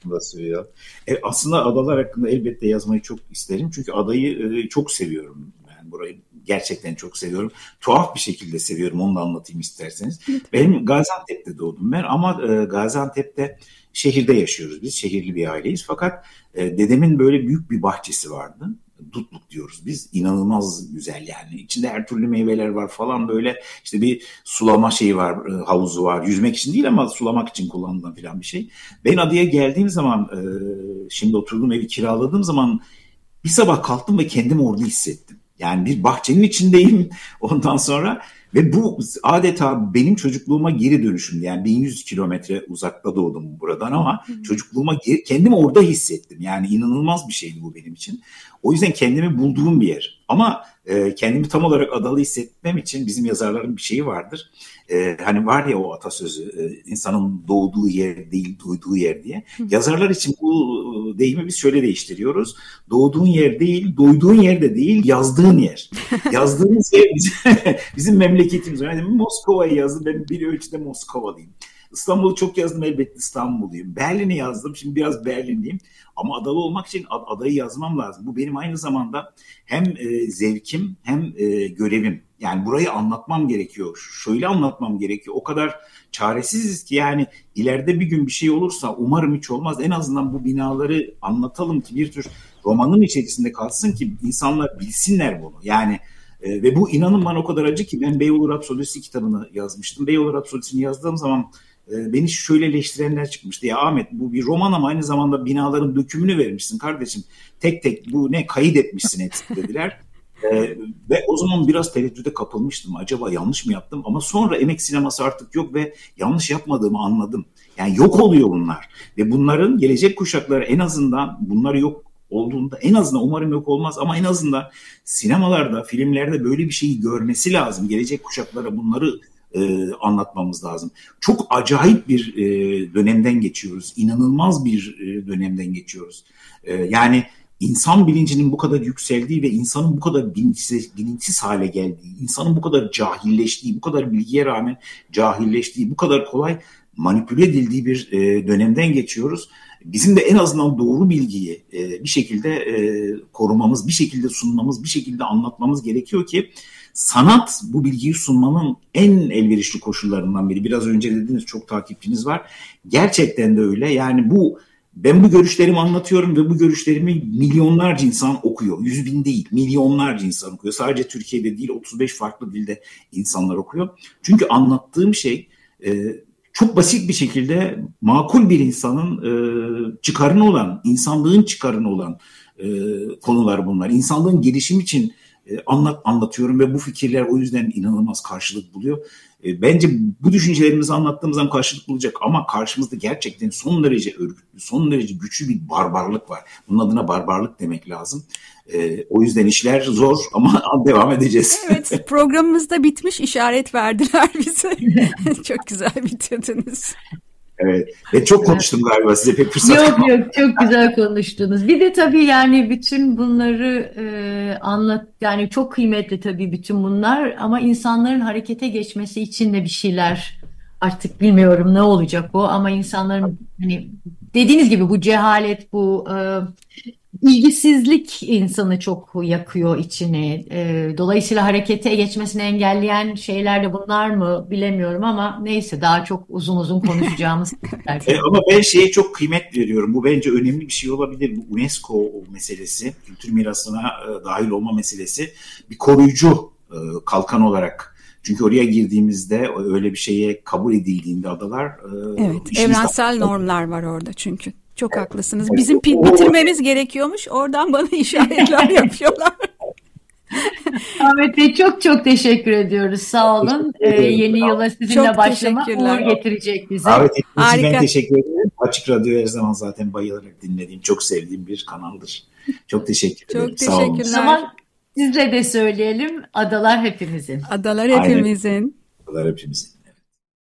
Nasıl 0.04 0.38
ya? 0.38 0.66
E, 1.08 1.20
aslında 1.22 1.66
adalar 1.66 2.04
hakkında 2.04 2.28
elbette 2.28 2.68
yazmayı 2.68 3.02
çok 3.02 3.18
isterim. 3.30 3.70
Çünkü 3.74 3.92
adayı 3.92 4.58
e, 4.58 4.68
çok 4.68 4.92
seviyorum. 4.92 5.52
Yani 5.70 5.90
burayı 5.90 6.18
gerçekten 6.48 6.94
çok 6.94 7.18
seviyorum. 7.18 7.52
Tuhaf 7.80 8.14
bir 8.14 8.20
şekilde 8.20 8.58
seviyorum. 8.58 9.00
Onu 9.00 9.16
da 9.16 9.20
anlatayım 9.20 9.60
isterseniz. 9.60 10.20
Benim 10.52 10.84
Gaziantep'te 10.84 11.58
doğdum 11.58 11.92
ben 11.92 12.02
ama 12.02 12.42
e, 12.42 12.64
Gaziantep'te 12.64 13.58
şehirde 13.92 14.32
yaşıyoruz 14.32 14.82
biz. 14.82 14.94
Şehirli 14.94 15.34
bir 15.34 15.52
aileyiz. 15.52 15.84
Fakat 15.86 16.24
e, 16.54 16.78
dedemin 16.78 17.18
böyle 17.18 17.46
büyük 17.46 17.70
bir 17.70 17.82
bahçesi 17.82 18.30
vardı. 18.30 18.68
Dutluk 19.12 19.50
diyoruz 19.50 19.82
biz. 19.86 20.08
İnanılmaz 20.12 20.92
güzel 20.92 21.28
yani. 21.28 21.60
İçinde 21.60 21.88
her 21.88 22.06
türlü 22.06 22.28
meyveler 22.28 22.68
var 22.68 22.88
falan 22.88 23.28
böyle. 23.28 23.60
İşte 23.84 24.02
bir 24.02 24.22
sulama 24.44 24.90
şeyi 24.90 25.16
var, 25.16 25.46
e, 25.50 25.64
havuzu 25.64 26.04
var. 26.04 26.26
Yüzmek 26.26 26.56
için 26.56 26.72
değil 26.72 26.88
ama 26.88 27.08
sulamak 27.08 27.48
için 27.48 27.68
kullanılan 27.68 28.14
falan 28.14 28.40
bir 28.40 28.46
şey. 28.46 28.70
Ben 29.04 29.16
adaya 29.16 29.44
geldiğim 29.44 29.88
zaman, 29.88 30.30
e, 30.32 30.40
şimdi 31.10 31.36
oturduğum 31.36 31.72
evi 31.72 31.86
kiraladığım 31.86 32.44
zaman 32.44 32.80
bir 33.44 33.48
sabah 33.48 33.82
kalktım 33.82 34.18
ve 34.18 34.26
kendimi 34.26 34.62
orada 34.62 34.84
hissettim. 34.84 35.37
Yani 35.58 35.86
bir 35.86 36.04
bahçenin 36.04 36.42
içindeyim 36.42 37.10
ondan 37.40 37.76
sonra 37.76 38.22
ve 38.54 38.72
bu 38.72 38.98
adeta 39.22 39.94
benim 39.94 40.14
çocukluğuma 40.14 40.70
geri 40.70 41.02
dönüşüm. 41.02 41.42
Yani 41.42 41.64
1100 41.64 42.04
kilometre 42.04 42.64
uzakta 42.68 43.16
doğdum 43.16 43.60
buradan 43.60 43.92
ama 43.92 44.24
çocukluğuma 44.44 44.94
geri, 45.04 45.22
kendimi 45.22 45.54
orada 45.54 45.80
hissettim. 45.80 46.38
Yani 46.40 46.66
inanılmaz 46.66 47.28
bir 47.28 47.32
şeydi 47.32 47.62
bu 47.62 47.74
benim 47.74 47.92
için. 47.92 48.22
O 48.62 48.72
yüzden 48.72 48.92
kendimi 48.92 49.38
bulduğum 49.38 49.80
bir 49.80 49.88
yer. 49.88 50.17
Ama 50.28 50.64
e, 50.86 51.14
kendimi 51.14 51.48
tam 51.48 51.64
olarak 51.64 51.92
adalı 51.92 52.18
hissetmem 52.18 52.78
için 52.78 53.06
bizim 53.06 53.24
yazarların 53.24 53.76
bir 53.76 53.82
şeyi 53.82 54.06
vardır. 54.06 54.50
E, 54.90 55.16
hani 55.24 55.46
var 55.46 55.66
ya 55.66 55.78
o 55.78 55.92
atasözü 55.92 56.42
e, 56.42 56.90
insanın 56.90 57.44
doğduğu 57.48 57.88
yer 57.88 58.30
değil 58.30 58.58
duyduğu 58.58 58.96
yer 58.96 59.24
diye. 59.24 59.44
Yazarlar 59.70 60.10
için 60.10 60.34
bu 60.40 61.14
e, 61.14 61.18
deyimi 61.18 61.46
biz 61.46 61.56
şöyle 61.56 61.82
değiştiriyoruz. 61.82 62.56
Doğduğun 62.90 63.26
yer 63.26 63.60
değil, 63.60 63.96
doyduğun 63.96 64.34
yer 64.34 64.62
de 64.62 64.74
değil, 64.74 65.04
yazdığın 65.04 65.58
yer. 65.58 65.90
Yazdığımız 66.32 66.92
yer 66.92 67.06
bizim, 67.14 67.32
bizim 67.96 68.16
memleketimiz. 68.16 68.80
Yani 68.80 69.02
Moskova'yı 69.02 69.74
yazdım. 69.74 70.06
Ben 70.06 70.28
bir 70.28 70.46
ölçüde 70.46 70.76
Moskovalıyım. 70.76 71.50
İstanbul'u 71.92 72.34
çok 72.34 72.58
yazdım 72.58 72.82
elbette 72.82 73.14
İstanbulluyum. 73.16 73.96
Berlin'i 73.96 74.36
yazdım. 74.36 74.76
Şimdi 74.76 74.96
biraz 74.96 75.24
Berlinliyim. 75.24 75.78
Ama 76.16 76.38
adalı 76.38 76.58
olmak 76.58 76.86
için 76.86 77.06
adayı 77.08 77.54
yazmam 77.54 77.98
lazım. 77.98 78.26
Bu 78.26 78.36
benim 78.36 78.56
aynı 78.56 78.78
zamanda 78.78 79.34
hem 79.64 79.84
e, 79.84 80.30
zevkim 80.30 80.96
hem 81.02 81.32
e, 81.36 81.66
görevim. 81.66 82.22
Yani 82.40 82.66
burayı 82.66 82.92
anlatmam 82.92 83.48
gerekiyor. 83.48 84.10
Şöyle 84.24 84.46
anlatmam 84.46 84.98
gerekiyor. 84.98 85.36
O 85.36 85.42
kadar 85.42 85.76
çaresiziz 86.12 86.84
ki 86.84 86.94
yani 86.94 87.26
ileride 87.54 88.00
bir 88.00 88.06
gün 88.06 88.26
bir 88.26 88.32
şey 88.32 88.50
olursa 88.50 88.94
umarım 88.94 89.36
hiç 89.36 89.50
olmaz. 89.50 89.76
En 89.80 89.90
azından 89.90 90.34
bu 90.34 90.44
binaları 90.44 91.14
anlatalım 91.22 91.80
ki 91.80 91.96
bir 91.96 92.12
tür 92.12 92.26
romanın 92.64 93.02
içerisinde 93.02 93.52
kalsın 93.52 93.92
ki 93.92 94.16
insanlar 94.22 94.80
bilsinler 94.80 95.42
bunu. 95.42 95.56
Yani 95.62 95.98
e, 96.40 96.62
ve 96.62 96.76
bu 96.76 96.90
inanın 96.90 97.24
bana 97.24 97.38
o 97.38 97.44
kadar 97.44 97.64
acı 97.64 97.84
ki 97.86 98.00
ben 98.00 98.20
Beyoğlu 98.20 98.48
Rapsodisi 98.48 99.00
kitabını 99.00 99.48
yazmıştım. 99.52 100.06
Beyoğlu 100.06 100.34
Rapsodisi'ni 100.34 100.80
yazdığım 100.80 101.16
zaman 101.16 101.50
beni 101.90 102.28
şöyle 102.28 102.66
eleştirenler 102.66 103.30
çıkmıştı. 103.30 103.66
Ya 103.66 103.78
Ahmet 103.78 104.12
bu 104.12 104.32
bir 104.32 104.44
roman 104.44 104.72
ama 104.72 104.88
aynı 104.88 105.02
zamanda 105.02 105.44
binaların 105.44 105.96
dökümünü 105.96 106.38
vermişsin 106.38 106.78
kardeşim. 106.78 107.24
Tek 107.60 107.82
tek 107.82 108.12
bu 108.12 108.32
ne 108.32 108.46
kayıt 108.46 108.76
etmişsin 108.76 109.24
hepsi 109.24 109.56
dediler. 109.56 110.00
Ee, 110.52 110.76
ve 111.10 111.24
o 111.28 111.36
zaman 111.36 111.68
biraz 111.68 111.92
tereddüde 111.92 112.34
kapılmıştım. 112.34 112.96
Acaba 112.96 113.32
yanlış 113.32 113.66
mı 113.66 113.72
yaptım? 113.72 114.02
Ama 114.04 114.20
sonra 114.20 114.56
emek 114.56 114.82
sineması 114.82 115.24
artık 115.24 115.54
yok 115.54 115.74
ve 115.74 115.94
yanlış 116.16 116.50
yapmadığımı 116.50 116.98
anladım. 116.98 117.44
Yani 117.78 117.96
yok 117.96 118.20
oluyor 118.20 118.48
bunlar. 118.48 118.88
Ve 119.18 119.30
bunların 119.30 119.78
gelecek 119.78 120.18
kuşakları 120.18 120.64
en 120.64 120.78
azından 120.78 121.38
bunları 121.40 121.80
yok 121.80 122.02
olduğunda 122.30 122.78
en 122.78 122.94
azından 122.94 123.24
umarım 123.24 123.52
yok 123.52 123.68
olmaz 123.68 123.98
ama 123.98 124.16
en 124.16 124.24
azından 124.24 124.64
sinemalarda, 125.04 125.82
filmlerde 125.82 126.44
böyle 126.44 126.64
bir 126.66 126.70
şeyi 126.70 127.00
görmesi 127.00 127.52
lazım. 127.52 127.88
Gelecek 127.88 128.24
kuşaklara 128.24 128.76
bunları 128.76 129.20
e, 129.54 129.92
anlatmamız 129.92 130.64
lazım. 130.64 130.90
Çok 131.20 131.46
acayip 131.50 132.08
bir 132.08 132.34
e, 132.36 132.44
dönemden 132.94 133.40
geçiyoruz. 133.40 133.92
İnanılmaz 133.96 134.64
bir 134.64 134.96
e, 135.00 135.26
dönemden 135.26 135.72
geçiyoruz. 135.72 136.24
E, 136.64 136.74
yani 136.74 137.24
insan 137.60 138.06
bilincinin 138.06 138.52
bu 138.52 138.56
kadar 138.56 138.80
yükseldiği 138.80 139.42
ve 139.42 139.50
insanın 139.50 139.96
bu 139.96 140.00
kadar 140.00 140.34
bilinçsiz, 140.34 140.96
bilinçsiz 140.96 141.42
hale 141.42 141.66
geldiği, 141.66 142.22
insanın 142.22 142.56
bu 142.56 142.60
kadar 142.60 142.90
cahilleştiği, 142.90 143.76
bu 143.76 143.80
kadar 143.80 144.12
bilgiye 144.12 144.44
rağmen 144.44 144.76
cahilleştiği, 145.12 145.90
bu 145.90 145.96
kadar 145.96 146.30
kolay 146.30 146.58
manipüle 146.96 147.44
edildiği 147.44 147.86
bir 147.86 148.08
e, 148.12 148.46
dönemden 148.46 148.92
geçiyoruz. 148.92 149.48
Bizim 149.84 150.16
de 150.16 150.20
en 150.20 150.36
azından 150.36 150.78
doğru 150.78 151.10
bilgiyi 151.10 151.62
e, 151.72 152.04
bir 152.04 152.08
şekilde 152.08 152.54
e, 152.54 152.76
korumamız, 153.32 153.86
bir 153.86 153.92
şekilde 153.92 154.28
sunmamız, 154.28 154.82
bir 154.82 154.88
şekilde 154.88 155.24
anlatmamız 155.24 155.82
gerekiyor 155.82 156.26
ki 156.26 156.50
sanat 156.98 157.62
bu 157.64 157.84
bilgiyi 157.84 158.14
sunmanın 158.14 158.76
en 158.94 159.12
elverişli 159.30 159.80
koşullarından 159.80 160.48
biri. 160.48 160.64
Biraz 160.64 160.86
önce 160.86 161.10
dediğiniz 161.16 161.46
çok 161.46 161.68
takipçiniz 161.68 162.26
var. 162.26 162.50
Gerçekten 162.88 163.56
de 163.56 163.60
öyle. 163.60 163.92
Yani 163.92 164.30
bu 164.30 164.58
ben 164.96 165.24
bu 165.24 165.30
görüşlerimi 165.30 165.78
anlatıyorum 165.78 166.36
ve 166.36 166.50
bu 166.50 166.58
görüşlerimi 166.58 167.14
milyonlarca 167.14 168.06
insan 168.06 168.38
okuyor. 168.42 168.78
Yüz 168.82 169.06
bin 169.06 169.24
değil, 169.24 169.48
milyonlarca 169.50 170.26
insan 170.26 170.54
okuyor. 170.54 170.74
Sadece 170.74 171.08
Türkiye'de 171.08 171.58
değil, 171.58 171.70
35 171.70 172.14
farklı 172.14 172.52
dilde 172.52 172.82
insanlar 173.12 173.56
okuyor. 173.56 173.88
Çünkü 174.22 174.46
anlattığım 174.46 175.14
şey 175.14 175.48
e, 175.86 176.16
çok 176.52 176.76
basit 176.76 177.08
bir 177.08 177.14
şekilde 177.14 177.84
makul 178.00 178.50
bir 178.50 178.60
insanın 178.60 179.16
e, 179.18 179.30
çıkarını 180.02 180.48
olan, 180.48 180.80
insanlığın 180.84 181.42
çıkarını 181.42 181.90
olan 181.90 182.18
e, 182.58 182.68
konular 183.22 183.66
bunlar. 183.66 183.90
İnsanlığın 183.90 184.42
gelişim 184.42 184.80
için 184.80 185.12
anlat 185.66 186.00
anlatıyorum 186.04 186.60
ve 186.60 186.74
bu 186.74 186.78
fikirler 186.78 187.22
o 187.22 187.36
yüzden 187.36 187.72
inanılmaz 187.74 188.22
karşılık 188.22 188.74
buluyor. 188.74 188.98
E, 189.44 189.62
bence 189.62 189.88
bu 190.20 190.32
düşüncelerimizi 190.32 190.92
anlattığımız 190.92 191.36
zaman 191.36 191.50
karşılık 191.50 191.88
bulacak 191.88 192.16
ama 192.20 192.46
karşımızda 192.46 192.96
gerçekten 192.96 193.50
son 193.50 193.84
derece 193.84 194.14
örgütlü, 194.18 194.60
son 194.60 194.90
derece 194.90 195.14
güçlü 195.14 195.48
bir 195.48 195.68
barbarlık 195.68 196.30
var. 196.30 196.40
Bunun 196.68 196.86
adına 196.86 197.08
barbarlık 197.08 197.60
demek 197.60 197.90
lazım. 197.90 198.24
E, 198.72 199.04
o 199.10 199.22
yüzden 199.22 199.46
işler 199.46 199.80
zor 199.80 200.18
ama 200.32 200.62
devam 200.86 201.12
edeceğiz. 201.12 201.60
Evet 201.70 202.08
programımızda 202.08 202.82
bitmiş 202.82 203.20
işaret 203.20 203.74
verdiler 203.74 204.30
bize. 204.38 204.76
Çok 205.42 205.66
güzel 205.66 205.94
bitirdiniz. 205.96 206.94
Evet. 207.58 207.88
Ve 208.14 208.24
çok 208.24 208.46
konuştum 208.46 208.80
galiba 208.82 209.16
size 209.16 209.36
pek 209.36 209.52
fırsat 209.52 209.76
Yok 209.76 210.08
yok 210.08 210.32
çok 210.34 210.56
güzel 210.60 210.94
konuştunuz. 210.94 211.68
Bir 211.68 211.80
de 211.80 211.92
tabii 211.92 212.24
yani 212.24 212.70
bütün 212.70 213.18
bunları 213.18 213.92
e, 213.96 214.58
anlat 214.60 215.06
yani 215.20 215.50
çok 215.50 215.72
kıymetli 215.72 216.20
tabii 216.20 216.52
bütün 216.52 216.82
bunlar 216.82 217.34
ama 217.38 217.60
insanların 217.60 218.20
harekete 218.20 218.68
geçmesi 218.68 219.20
için 219.20 219.54
de 219.54 219.64
bir 219.64 219.68
şeyler 219.68 220.40
artık 220.80 221.20
bilmiyorum 221.20 221.74
ne 221.74 221.82
olacak 221.82 222.34
bu 222.34 222.44
ama 222.44 222.70
insanların 222.70 223.38
hani 223.60 223.88
dediğiniz 224.34 224.70
gibi 224.70 224.88
bu 224.88 225.00
cehalet 225.00 225.72
bu 225.72 226.06
e, 226.10 226.16
ilgisizlik 227.22 228.22
insanı 228.22 228.80
çok 228.80 229.10
yakıyor 229.22 229.78
içini. 229.78 230.46
E, 230.50 230.94
dolayısıyla 230.98 231.44
harekete 231.44 231.94
geçmesini 231.94 232.42
engelleyen 232.42 233.14
şeyler 233.14 233.64
de 233.64 233.72
bunlar 233.72 234.10
mı 234.10 234.46
bilemiyorum 234.50 235.04
ama 235.04 235.38
neyse 235.42 235.80
daha 235.80 236.04
çok 236.04 236.24
uzun 236.28 236.56
uzun 236.56 236.80
konuşacağımız. 236.80 237.52
e, 238.06 238.18
ama 238.28 238.40
ben 238.50 238.60
şeye 238.60 238.90
çok 238.90 239.14
kıymet 239.14 239.56
veriyorum. 239.56 239.94
Bu 239.94 240.04
bence 240.04 240.30
önemli 240.30 240.60
bir 240.60 240.72
şey 240.72 240.90
olabilir. 240.90 241.36
Bu 241.36 241.54
UNESCO 241.54 242.06
meselesi, 242.32 242.94
kültür 243.06 243.32
mirasına 243.32 243.80
e, 243.80 244.24
dahil 244.24 244.50
olma 244.50 244.72
meselesi 244.72 245.32
bir 245.70 245.78
koruyucu 245.78 246.52
e, 246.70 246.76
kalkan 247.06 247.42
olarak 247.42 247.94
çünkü 248.22 248.44
oraya 248.44 248.64
girdiğimizde 248.64 249.48
öyle 249.56 249.92
bir 249.92 249.98
şeye 249.98 250.40
kabul 250.44 250.74
edildiğinde 250.74 251.28
adalar 251.28 251.66
e, 251.66 252.24
Evet, 252.24 252.58
evrensel 252.58 253.18
normlar 253.18 253.68
var 253.68 253.82
orada 253.82 254.12
çünkü. 254.12 254.52
Çok 254.78 254.96
haklısınız. 254.96 255.48
Bizim 255.52 255.78
bitirmemiz 255.82 256.62
gerekiyormuş. 256.62 257.28
Oradan 257.28 257.72
bana 257.72 257.88
işaretler 257.92 258.68
yapıyorlar. 258.70 259.32
Ahmet 261.00 261.36
Bey 261.36 261.54
çok 261.54 261.82
çok 261.82 262.04
teşekkür 262.04 262.50
ediyoruz. 262.52 263.02
Sağ 263.02 263.40
olun. 263.40 263.72
Ee, 263.80 264.02
yeni 264.02 264.38
yıla 264.38 264.70
sizinle 264.70 264.94
çok 264.94 265.16
başlama 265.16 265.66
uğur 265.76 265.98
getirecek 265.98 266.70
bize. 266.70 266.90
Evet, 267.00 267.10
ben 267.36 267.80
teşekkür 267.80 268.14
ederim. 268.18 268.50
Açık 268.58 268.88
Radyo 268.88 269.20
her 269.20 269.26
zaman 269.26 269.52
zaten 269.52 269.92
bayılarak 269.92 270.42
dinlediğim, 270.42 270.80
çok 270.80 271.02
sevdiğim 271.02 271.46
bir 271.46 271.66
kanaldır. 271.70 272.24
Çok 272.66 272.86
teşekkür 272.86 273.26
ederim. 273.36 273.48
Çok 273.48 273.58
teşekkürler. 273.58 274.04
Sağ 274.04 274.38
olun. 274.38 274.48
Sizle 274.96 275.32
de 275.32 275.44
söyleyelim. 275.44 276.22
Adalar 276.34 276.82
hepimizin. 276.82 277.42
Adalar 277.50 277.90
hepimizin. 277.90 278.48
Aynen. 278.48 278.74
Adalar 279.06 279.32
hepimizin. 279.32 279.70